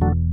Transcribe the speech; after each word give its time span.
you. 0.00 0.31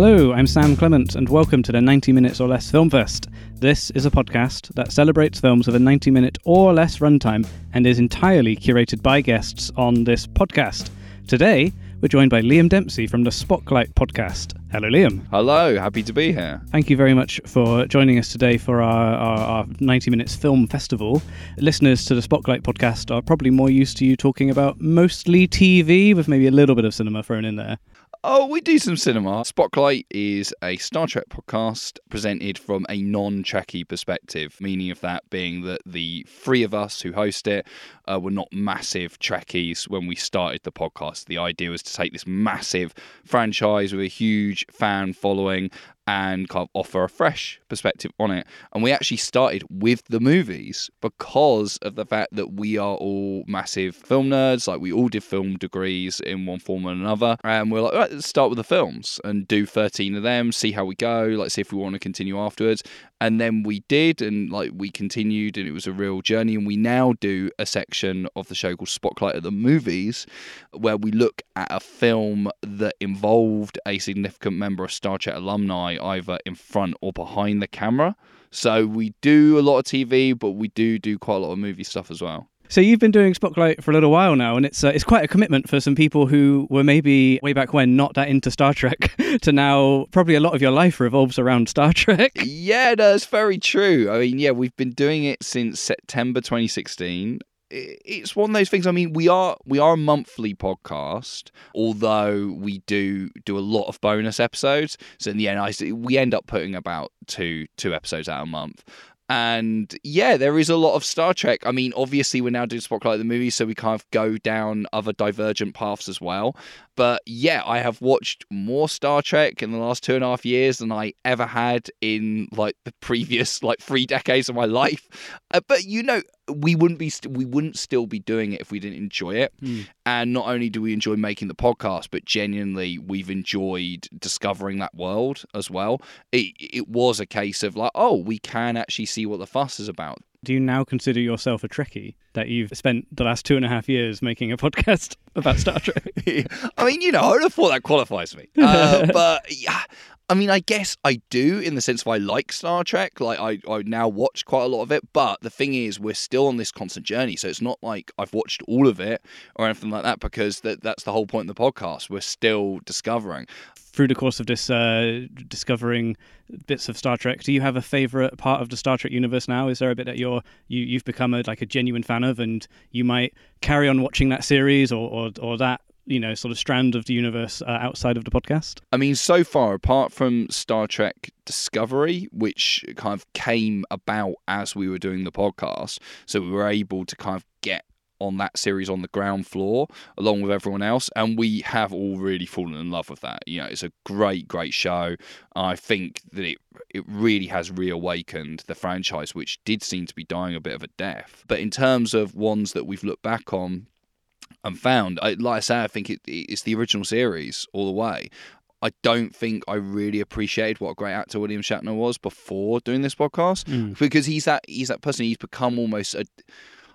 Hello, 0.00 0.32
I'm 0.32 0.46
Sam 0.46 0.76
Clement, 0.76 1.16
and 1.16 1.28
welcome 1.28 1.60
to 1.64 1.72
the 1.72 1.80
90 1.80 2.12
Minutes 2.12 2.40
or 2.40 2.46
Less 2.46 2.70
Film 2.70 2.88
Fest. 2.88 3.28
This 3.56 3.90
is 3.90 4.06
a 4.06 4.12
podcast 4.12 4.72
that 4.74 4.92
celebrates 4.92 5.40
films 5.40 5.66
with 5.66 5.74
a 5.74 5.80
90 5.80 6.12
minute 6.12 6.38
or 6.44 6.72
less 6.72 6.98
runtime 6.98 7.44
and 7.72 7.84
is 7.84 7.98
entirely 7.98 8.54
curated 8.54 9.02
by 9.02 9.20
guests 9.20 9.72
on 9.76 10.04
this 10.04 10.24
podcast. 10.24 10.90
Today, 11.26 11.72
we're 12.00 12.06
joined 12.06 12.30
by 12.30 12.42
Liam 12.42 12.68
Dempsey 12.68 13.08
from 13.08 13.24
the 13.24 13.32
Spotlight 13.32 13.92
podcast. 13.96 14.56
Hello, 14.70 14.88
Liam. 14.88 15.26
Hello, 15.32 15.76
happy 15.76 16.04
to 16.04 16.12
be 16.12 16.32
here. 16.32 16.62
Thank 16.70 16.90
you 16.90 16.96
very 16.96 17.12
much 17.12 17.40
for 17.44 17.84
joining 17.86 18.20
us 18.20 18.30
today 18.30 18.56
for 18.56 18.80
our, 18.80 19.14
our, 19.16 19.38
our 19.38 19.66
90 19.80 20.12
Minutes 20.12 20.36
Film 20.36 20.68
Festival. 20.68 21.20
Listeners 21.56 22.04
to 22.04 22.14
the 22.14 22.22
Spotlight 22.22 22.62
podcast 22.62 23.12
are 23.12 23.20
probably 23.20 23.50
more 23.50 23.68
used 23.68 23.96
to 23.96 24.04
you 24.04 24.14
talking 24.14 24.48
about 24.48 24.80
mostly 24.80 25.48
TV, 25.48 26.14
with 26.14 26.28
maybe 26.28 26.46
a 26.46 26.52
little 26.52 26.76
bit 26.76 26.84
of 26.84 26.94
cinema 26.94 27.24
thrown 27.24 27.44
in 27.44 27.56
there. 27.56 27.78
Oh, 28.24 28.46
we 28.46 28.60
do 28.60 28.80
some 28.80 28.96
cinema. 28.96 29.44
Spotlight 29.44 30.04
is 30.10 30.52
a 30.60 30.76
Star 30.78 31.06
Trek 31.06 31.28
podcast 31.28 31.98
presented 32.10 32.58
from 32.58 32.84
a 32.88 33.00
non 33.00 33.44
Trekkie 33.44 33.86
perspective, 33.86 34.56
meaning 34.60 34.90
of 34.90 35.00
that 35.02 35.22
being 35.30 35.62
that 35.62 35.82
the 35.86 36.26
three 36.28 36.64
of 36.64 36.74
us 36.74 37.00
who 37.00 37.12
host 37.12 37.46
it 37.46 37.64
uh, 38.08 38.18
were 38.18 38.32
not 38.32 38.48
massive 38.52 39.20
Trekkies 39.20 39.88
when 39.88 40.08
we 40.08 40.16
started 40.16 40.62
the 40.64 40.72
podcast. 40.72 41.26
The 41.26 41.38
idea 41.38 41.70
was 41.70 41.82
to 41.84 41.94
take 41.94 42.12
this 42.12 42.26
massive 42.26 42.92
franchise 43.24 43.92
with 43.92 44.04
a 44.04 44.08
huge 44.08 44.66
fan 44.68 45.12
following 45.12 45.70
and 46.08 46.48
kind 46.48 46.62
of 46.62 46.70
offer 46.72 47.04
a 47.04 47.08
fresh 47.08 47.60
perspective 47.68 48.10
on 48.18 48.30
it. 48.30 48.46
And 48.72 48.82
we 48.82 48.92
actually 48.92 49.18
started 49.18 49.62
with 49.68 50.02
the 50.06 50.20
movies 50.20 50.90
because 51.02 51.76
of 51.82 51.96
the 51.96 52.06
fact 52.06 52.34
that 52.34 52.54
we 52.54 52.78
are 52.78 52.96
all 52.96 53.44
massive 53.46 53.94
film 53.94 54.30
nerds. 54.30 54.66
Like 54.66 54.80
we 54.80 54.90
all 54.90 55.08
did 55.08 55.22
film 55.22 55.58
degrees 55.58 56.20
in 56.20 56.46
one 56.46 56.60
form 56.60 56.86
or 56.86 56.92
another. 56.92 57.36
And 57.44 57.70
we're 57.70 57.82
like, 57.82 57.92
right, 57.92 58.10
let's 58.10 58.26
start 58.26 58.48
with 58.48 58.56
the 58.56 58.64
films 58.64 59.20
and 59.22 59.46
do 59.46 59.66
13 59.66 60.14
of 60.14 60.22
them, 60.22 60.50
see 60.50 60.72
how 60.72 60.86
we 60.86 60.94
go, 60.94 61.24
like 61.24 61.50
see 61.50 61.60
if 61.60 61.74
we 61.74 61.78
want 61.78 61.92
to 61.92 61.98
continue 61.98 62.38
afterwards 62.38 62.82
and 63.20 63.40
then 63.40 63.62
we 63.62 63.80
did 63.88 64.22
and 64.22 64.50
like 64.50 64.70
we 64.74 64.90
continued 64.90 65.58
and 65.58 65.66
it 65.66 65.72
was 65.72 65.86
a 65.86 65.92
real 65.92 66.22
journey 66.22 66.54
and 66.54 66.66
we 66.66 66.76
now 66.76 67.14
do 67.20 67.50
a 67.58 67.66
section 67.66 68.28
of 68.36 68.48
the 68.48 68.54
show 68.54 68.76
called 68.76 68.88
spotlight 68.88 69.34
of 69.34 69.42
the 69.42 69.50
movies 69.50 70.26
where 70.72 70.96
we 70.96 71.10
look 71.10 71.42
at 71.56 71.66
a 71.70 71.80
film 71.80 72.50
that 72.62 72.94
involved 73.00 73.78
a 73.86 73.98
significant 73.98 74.56
member 74.56 74.84
of 74.84 74.92
star 74.92 75.18
trek 75.18 75.36
alumni 75.36 75.96
either 76.00 76.38
in 76.46 76.54
front 76.54 76.94
or 77.00 77.12
behind 77.12 77.62
the 77.62 77.68
camera 77.68 78.16
so 78.50 78.86
we 78.86 79.14
do 79.20 79.58
a 79.58 79.60
lot 79.60 79.78
of 79.78 79.84
tv 79.84 80.38
but 80.38 80.52
we 80.52 80.68
do 80.68 80.98
do 80.98 81.18
quite 81.18 81.36
a 81.36 81.38
lot 81.38 81.52
of 81.52 81.58
movie 81.58 81.84
stuff 81.84 82.10
as 82.10 82.22
well 82.22 82.48
so 82.70 82.82
you've 82.82 83.00
been 83.00 83.10
doing 83.10 83.32
Spotlight 83.32 83.82
for 83.82 83.92
a 83.92 83.94
little 83.94 84.10
while 84.10 84.36
now, 84.36 84.56
and 84.56 84.66
it's 84.66 84.84
uh, 84.84 84.88
it's 84.88 85.04
quite 85.04 85.24
a 85.24 85.28
commitment 85.28 85.70
for 85.70 85.80
some 85.80 85.94
people 85.94 86.26
who 86.26 86.66
were 86.68 86.84
maybe 86.84 87.40
way 87.42 87.54
back 87.54 87.72
when 87.72 87.96
not 87.96 88.12
that 88.14 88.28
into 88.28 88.50
Star 88.50 88.74
Trek 88.74 89.16
to 89.40 89.52
now 89.52 90.04
probably 90.10 90.34
a 90.34 90.40
lot 90.40 90.54
of 90.54 90.60
your 90.60 90.70
life 90.70 91.00
revolves 91.00 91.38
around 91.38 91.70
Star 91.70 91.94
Trek. 91.94 92.32
Yeah, 92.44 92.94
that's 92.94 93.24
very 93.24 93.56
true. 93.56 94.10
I 94.10 94.18
mean, 94.18 94.38
yeah, 94.38 94.50
we've 94.50 94.76
been 94.76 94.90
doing 94.90 95.24
it 95.24 95.42
since 95.42 95.80
September 95.80 96.42
2016 96.42 97.40
it's 97.70 98.34
one 98.34 98.50
of 98.50 98.54
those 98.54 98.68
things. 98.68 98.86
I 98.86 98.90
mean, 98.90 99.12
we 99.12 99.28
are 99.28 99.56
we 99.64 99.78
are 99.78 99.94
a 99.94 99.96
monthly 99.96 100.54
podcast, 100.54 101.50
although 101.74 102.52
we 102.58 102.78
do 102.86 103.30
do 103.44 103.58
a 103.58 103.60
lot 103.60 103.88
of 103.88 104.00
bonus 104.00 104.40
episodes. 104.40 104.96
So 105.18 105.30
in 105.30 105.36
the 105.36 105.48
end, 105.48 105.58
I 105.58 105.92
we 105.92 106.18
end 106.18 106.34
up 106.34 106.46
putting 106.46 106.74
about 106.74 107.12
two 107.26 107.66
two 107.76 107.94
episodes 107.94 108.28
out 108.28 108.42
a 108.42 108.46
month. 108.46 108.84
And 109.30 109.94
yeah, 110.02 110.38
there 110.38 110.58
is 110.58 110.70
a 110.70 110.76
lot 110.76 110.94
of 110.94 111.04
Star 111.04 111.34
Trek. 111.34 111.60
I 111.66 111.72
mean, 111.72 111.92
obviously, 111.94 112.40
we're 112.40 112.48
now 112.48 112.64
doing 112.64 112.80
Spotlight 112.80 113.18
the 113.18 113.24
movie, 113.24 113.50
so 113.50 113.66
we 113.66 113.74
kind 113.74 113.94
of 113.94 114.10
go 114.10 114.38
down 114.38 114.86
other 114.94 115.12
divergent 115.12 115.74
paths 115.74 116.08
as 116.08 116.18
well. 116.18 116.56
But 116.98 117.22
yeah, 117.26 117.62
I 117.64 117.78
have 117.78 118.00
watched 118.00 118.44
more 118.50 118.88
Star 118.88 119.22
Trek 119.22 119.62
in 119.62 119.70
the 119.70 119.78
last 119.78 120.02
two 120.02 120.16
and 120.16 120.24
a 120.24 120.26
half 120.26 120.44
years 120.44 120.78
than 120.78 120.90
I 120.90 121.12
ever 121.24 121.46
had 121.46 121.88
in 122.00 122.48
like 122.50 122.74
the 122.84 122.92
previous 123.00 123.62
like 123.62 123.78
three 123.78 124.04
decades 124.04 124.48
of 124.48 124.56
my 124.56 124.64
life. 124.64 125.08
Uh, 125.54 125.60
but 125.68 125.84
you 125.84 126.02
know, 126.02 126.20
we 126.52 126.74
wouldn't 126.74 126.98
be 126.98 127.08
st- 127.08 127.36
we 127.36 127.44
wouldn't 127.44 127.78
still 127.78 128.06
be 128.06 128.18
doing 128.18 128.52
it 128.52 128.60
if 128.60 128.72
we 128.72 128.80
didn't 128.80 128.98
enjoy 128.98 129.36
it. 129.36 129.54
Mm. 129.62 129.86
And 130.06 130.32
not 130.32 130.48
only 130.48 130.68
do 130.68 130.82
we 130.82 130.92
enjoy 130.92 131.14
making 131.14 131.46
the 131.46 131.54
podcast, 131.54 132.08
but 132.10 132.24
genuinely 132.24 132.98
we've 132.98 133.30
enjoyed 133.30 134.08
discovering 134.18 134.78
that 134.80 134.94
world 134.94 135.44
as 135.54 135.70
well. 135.70 136.02
It 136.32 136.52
it 136.58 136.88
was 136.88 137.20
a 137.20 137.26
case 137.26 137.62
of 137.62 137.76
like, 137.76 137.92
oh, 137.94 138.16
we 138.16 138.40
can 138.40 138.76
actually 138.76 139.06
see 139.06 139.24
what 139.24 139.38
the 139.38 139.46
fuss 139.46 139.78
is 139.78 139.88
about. 139.88 140.18
Do 140.44 140.52
you 140.52 140.60
now 140.60 140.84
consider 140.84 141.18
yourself 141.20 141.64
a 141.64 141.68
Trekkie 141.68 142.14
that 142.34 142.48
you've 142.48 142.70
spent 142.72 143.14
the 143.14 143.24
last 143.24 143.44
two 143.44 143.56
and 143.56 143.64
a 143.64 143.68
half 143.68 143.88
years 143.88 144.22
making 144.22 144.52
a 144.52 144.56
podcast 144.56 145.16
about 145.36 145.58
Star 145.58 145.80
Trek? 145.80 146.12
I 146.78 146.84
mean, 146.84 147.00
you 147.00 147.10
know, 147.10 147.20
I 147.20 147.30
would 147.32 147.42
have 147.42 147.54
thought 147.54 147.70
that 147.70 147.82
qualifies 147.82 148.36
me. 148.36 148.48
Uh, 148.56 149.06
but 149.12 149.44
yeah, 149.50 149.82
I 150.30 150.34
mean, 150.34 150.50
I 150.50 150.58
guess 150.58 150.94
I 151.04 151.22
do 151.30 151.58
in 151.58 151.74
the 151.74 151.80
sense 151.80 152.02
of 152.02 152.08
I 152.08 152.18
like 152.18 152.52
Star 152.52 152.84
Trek. 152.84 153.18
Like, 153.18 153.38
I, 153.38 153.58
I 153.70 153.82
now 153.86 154.08
watch 154.08 154.44
quite 154.44 154.64
a 154.64 154.66
lot 154.66 154.82
of 154.82 154.92
it. 154.92 155.10
But 155.14 155.40
the 155.40 155.48
thing 155.48 155.72
is, 155.72 155.98
we're 155.98 156.12
still 156.12 156.48
on 156.48 156.58
this 156.58 156.70
constant 156.70 157.06
journey. 157.06 157.34
So 157.36 157.48
it's 157.48 157.62
not 157.62 157.78
like 157.82 158.12
I've 158.18 158.34
watched 158.34 158.62
all 158.68 158.88
of 158.88 159.00
it 159.00 159.24
or 159.56 159.64
anything 159.64 159.88
like 159.88 160.02
that 160.02 160.20
because 160.20 160.60
that, 160.60 160.82
that's 160.82 161.04
the 161.04 161.12
whole 161.12 161.26
point 161.26 161.48
of 161.48 161.56
the 161.56 161.62
podcast. 161.62 162.10
We're 162.10 162.20
still 162.20 162.80
discovering. 162.84 163.46
Through 163.74 164.08
the 164.08 164.14
course 164.14 164.38
of 164.38 164.46
this, 164.46 164.68
uh, 164.68 165.26
discovering 165.48 166.14
bits 166.66 166.90
of 166.90 166.98
Star 166.98 167.16
Trek, 167.16 167.42
do 167.42 167.50
you 167.50 167.62
have 167.62 167.76
a 167.76 167.82
favorite 167.82 168.36
part 168.36 168.60
of 168.60 168.68
the 168.68 168.76
Star 168.76 168.98
Trek 168.98 169.12
universe 169.12 169.48
now? 169.48 169.68
Is 169.68 169.78
there 169.78 169.90
a 169.90 169.94
bit 169.94 170.04
that 170.04 170.18
you're 170.18 170.42
you, 170.68 170.84
you've 170.84 171.04
become 171.04 171.32
a 171.32 171.42
like 171.46 171.62
a 171.62 171.66
genuine 171.66 172.02
fan 172.02 172.22
of, 172.22 172.38
and 172.38 172.68
you 172.92 173.02
might 173.02 173.34
carry 173.62 173.88
on 173.88 174.02
watching 174.02 174.28
that 174.28 174.44
series 174.44 174.92
or 174.92 175.10
or, 175.10 175.30
or 175.40 175.56
that 175.56 175.80
you 176.08 176.18
know 176.18 176.34
sort 176.34 176.50
of 176.50 176.58
strand 176.58 176.94
of 176.94 177.04
the 177.04 177.14
universe 177.14 177.62
uh, 177.62 177.78
outside 177.80 178.16
of 178.16 178.24
the 178.24 178.30
podcast? 178.30 178.80
I 178.92 178.96
mean, 178.96 179.14
so 179.14 179.44
far, 179.44 179.74
apart 179.74 180.12
from 180.12 180.48
Star 180.50 180.86
Trek 180.86 181.30
Discovery, 181.44 182.28
which 182.32 182.84
kind 182.96 183.14
of 183.14 183.30
came 183.34 183.84
about 183.90 184.34
as 184.48 184.74
we 184.74 184.88
were 184.88 184.98
doing 184.98 185.24
the 185.24 185.32
podcast, 185.32 185.98
so 186.26 186.40
we 186.40 186.50
were 186.50 186.68
able 186.68 187.04
to 187.04 187.14
kind 187.14 187.36
of 187.36 187.44
get 187.60 187.84
on 188.20 188.36
that 188.38 188.58
series 188.58 188.90
on 188.90 189.00
the 189.00 189.08
ground 189.08 189.46
floor 189.46 189.86
along 190.16 190.42
with 190.42 190.50
everyone 190.50 190.82
else 190.82 191.08
and 191.14 191.38
we 191.38 191.60
have 191.60 191.92
all 191.92 192.18
really 192.18 192.46
fallen 192.46 192.74
in 192.74 192.90
love 192.90 193.08
with 193.08 193.20
that. 193.20 193.44
You 193.46 193.60
know 193.60 193.66
it's 193.66 193.84
a 193.84 193.92
great 194.04 194.48
great 194.48 194.74
show. 194.74 195.14
I 195.54 195.76
think 195.76 196.22
that 196.32 196.44
it 196.44 196.58
it 196.90 197.04
really 197.06 197.46
has 197.46 197.70
reawakened 197.70 198.64
the 198.66 198.74
franchise 198.74 199.36
which 199.36 199.62
did 199.64 199.84
seem 199.84 200.06
to 200.06 200.14
be 200.14 200.24
dying 200.24 200.56
a 200.56 200.60
bit 200.60 200.74
of 200.74 200.82
a 200.82 200.88
death. 200.88 201.44
But 201.46 201.60
in 201.60 201.70
terms 201.70 202.12
of 202.12 202.34
ones 202.34 202.72
that 202.72 202.86
we've 202.86 203.04
looked 203.04 203.22
back 203.22 203.52
on 203.52 203.86
and 204.64 204.78
found. 204.78 205.18
I, 205.22 205.34
like 205.34 205.58
I 205.58 205.60
say, 205.60 205.82
I 205.82 205.88
think 205.88 206.10
it, 206.10 206.20
it's 206.26 206.62
the 206.62 206.74
original 206.74 207.04
series 207.04 207.66
all 207.72 207.86
the 207.86 207.92
way. 207.92 208.30
I 208.80 208.90
don't 209.02 209.34
think 209.34 209.64
I 209.66 209.74
really 209.74 210.20
appreciated 210.20 210.80
what 210.80 210.90
a 210.90 210.94
great 210.94 211.12
actor 211.12 211.40
William 211.40 211.62
Shatner 211.62 211.96
was 211.96 212.16
before 212.16 212.80
doing 212.80 213.02
this 213.02 213.14
podcast 213.14 213.64
mm. 213.64 213.98
because 213.98 214.26
he's 214.26 214.44
that 214.44 214.64
he's 214.68 214.88
that 214.88 215.02
person. 215.02 215.24
He's 215.24 215.36
become 215.36 215.78
almost 215.78 216.14
a. 216.14 216.24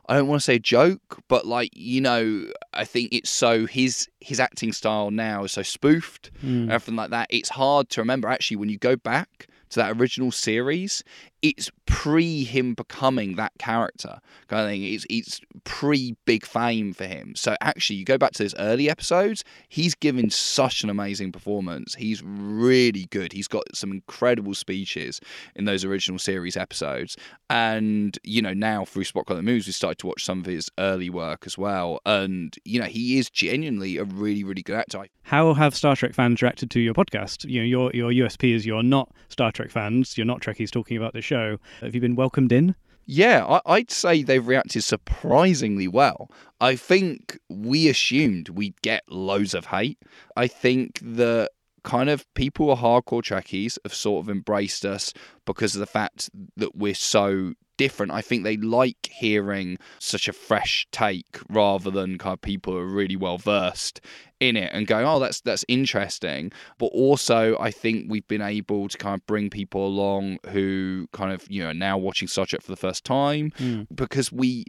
I 0.07 0.15
don't 0.15 0.27
want 0.27 0.41
to 0.41 0.45
say 0.45 0.55
a 0.55 0.59
joke, 0.59 1.21
but 1.27 1.45
like 1.45 1.71
you 1.73 1.99
know, 2.01 2.45
I 2.73 2.85
think 2.85 3.09
it's 3.11 3.29
so 3.29 3.65
his 3.65 4.07
his 4.21 4.39
acting 4.39 4.71
style 4.71 5.11
now 5.11 5.43
is 5.43 5.51
so 5.51 5.61
spoofed, 5.61 6.31
mm. 6.43 6.69
everything 6.69 6.95
like 6.95 7.09
that. 7.09 7.27
It's 7.29 7.49
hard 7.49 7.89
to 7.91 8.01
remember 8.01 8.29
actually 8.29 8.57
when 8.57 8.69
you 8.69 8.77
go 8.77 8.95
back 8.95 9.47
to 9.71 9.79
that 9.79 9.97
original 9.97 10.31
series, 10.31 11.03
it's 11.43 11.69
pre 11.85 12.45
him 12.45 12.73
becoming 12.73 13.35
that 13.35 13.51
character 13.59 14.19
kind 14.47 14.63
of 14.63 14.69
thing. 14.69 14.83
It's 14.83 15.05
it's 15.09 15.41
pre 15.65 16.15
big 16.25 16.45
fame 16.45 16.93
for 16.93 17.05
him. 17.05 17.35
So 17.35 17.55
actually, 17.61 17.97
you 17.97 18.05
go 18.05 18.17
back 18.17 18.31
to 18.33 18.43
his 18.43 18.55
early 18.57 18.89
episodes, 18.89 19.43
he's 19.67 19.93
given 19.93 20.29
such 20.29 20.83
an 20.83 20.89
amazing 20.89 21.33
performance. 21.33 21.95
He's 21.95 22.23
really 22.23 23.07
good. 23.11 23.33
He's 23.33 23.49
got 23.49 23.63
some 23.75 23.91
incredible 23.91 24.53
speeches 24.53 25.19
in 25.55 25.65
those 25.65 25.83
original 25.83 26.17
series 26.17 26.55
episodes, 26.55 27.17
and 27.49 28.17
you 28.23 28.41
know 28.41 28.53
now 28.53 28.85
through 28.85 29.03
Spotlight 29.03 29.37
the 29.37 29.43
Moves, 29.43 29.67
we 29.67 29.73
started 29.73 29.99
to 29.99 30.07
watch 30.07 30.23
some 30.23 30.39
of 30.39 30.45
his 30.45 30.71
early 30.79 31.09
work 31.09 31.43
as 31.45 31.57
well. 31.57 31.99
And 32.05 32.55
you 32.63 32.79
know 32.79 32.87
he 32.87 33.19
is 33.19 33.29
genuinely 33.29 33.97
a 33.97 34.05
really 34.05 34.45
really 34.45 34.63
good 34.63 34.77
actor. 34.77 35.05
How 35.23 35.53
have 35.53 35.75
Star 35.75 35.95
Trek 35.95 36.13
fans 36.13 36.41
reacted 36.41 36.71
to 36.71 36.79
your 36.79 36.93
podcast? 36.93 37.49
You 37.49 37.59
know 37.59 37.65
your 37.65 37.91
your 37.93 38.27
USP 38.27 38.55
is 38.55 38.65
you're 38.65 38.81
not 38.81 39.11
Star 39.27 39.51
Trek 39.51 39.71
fans. 39.71 40.17
You're 40.17 40.25
not 40.25 40.41
Trekkies 40.41 40.71
talking 40.71 40.95
about 40.95 41.11
the 41.11 41.21
show 41.21 41.32
show. 41.33 41.57
Have 41.81 41.95
you 41.95 42.01
been 42.01 42.15
welcomed 42.15 42.51
in? 42.51 42.75
Yeah, 43.05 43.59
I, 43.65 43.79
would 43.79 43.91
say 43.91 44.23
they've 44.23 44.47
reacted 44.47 44.83
surprisingly 44.83 45.87
well. 45.87 46.31
I 46.61 46.75
think 46.77 47.37
we 47.49 47.89
assumed 47.89 48.49
we'd 48.49 48.81
get 48.81 49.03
loads 49.09 49.53
of 49.53 49.65
hate. 49.65 49.99
I 50.37 50.47
think 50.47 50.99
that 51.01 51.49
kind 51.83 52.09
of 52.09 52.31
people 52.33 52.67
who 52.67 52.71
are 52.85 53.01
hardcore 53.01 53.21
Trekkies 53.21 53.77
have 53.83 53.93
sort 53.93 54.23
of 54.23 54.29
embraced 54.29 54.85
us 54.85 55.13
because 55.45 55.75
of 55.75 55.81
the 55.81 55.85
fact 55.85 56.29
that 56.55 56.75
we're 56.75 56.95
so 56.95 57.55
different. 57.77 58.11
I 58.11 58.21
think 58.21 58.43
they 58.43 58.57
like 58.57 59.09
hearing 59.11 59.77
such 59.99 60.27
a 60.27 60.33
fresh 60.33 60.87
take 60.91 61.39
rather 61.49 61.89
than 61.91 62.17
kind 62.17 62.33
of 62.33 62.41
people 62.41 62.73
who 62.73 62.79
are 62.79 62.85
really 62.85 63.15
well 63.15 63.37
versed 63.37 64.01
in 64.39 64.57
it 64.57 64.69
and 64.73 64.87
going, 64.87 65.05
oh, 65.05 65.19
that's 65.19 65.41
that's 65.41 65.65
interesting. 65.67 66.51
But 66.77 66.87
also, 66.87 67.57
I 67.59 67.71
think 67.71 68.05
we've 68.09 68.27
been 68.27 68.41
able 68.41 68.87
to 68.89 68.97
kind 68.97 69.15
of 69.15 69.25
bring 69.25 69.49
people 69.49 69.85
along 69.85 70.39
who 70.49 71.07
kind 71.13 71.31
of 71.31 71.45
you 71.49 71.63
know 71.63 71.71
now 71.71 71.97
watching 71.97 72.27
Star 72.27 72.45
Trek 72.45 72.61
for 72.61 72.71
the 72.71 72.77
first 72.77 73.03
time 73.03 73.51
Mm. 73.57 73.87
because 73.93 74.31
we 74.31 74.65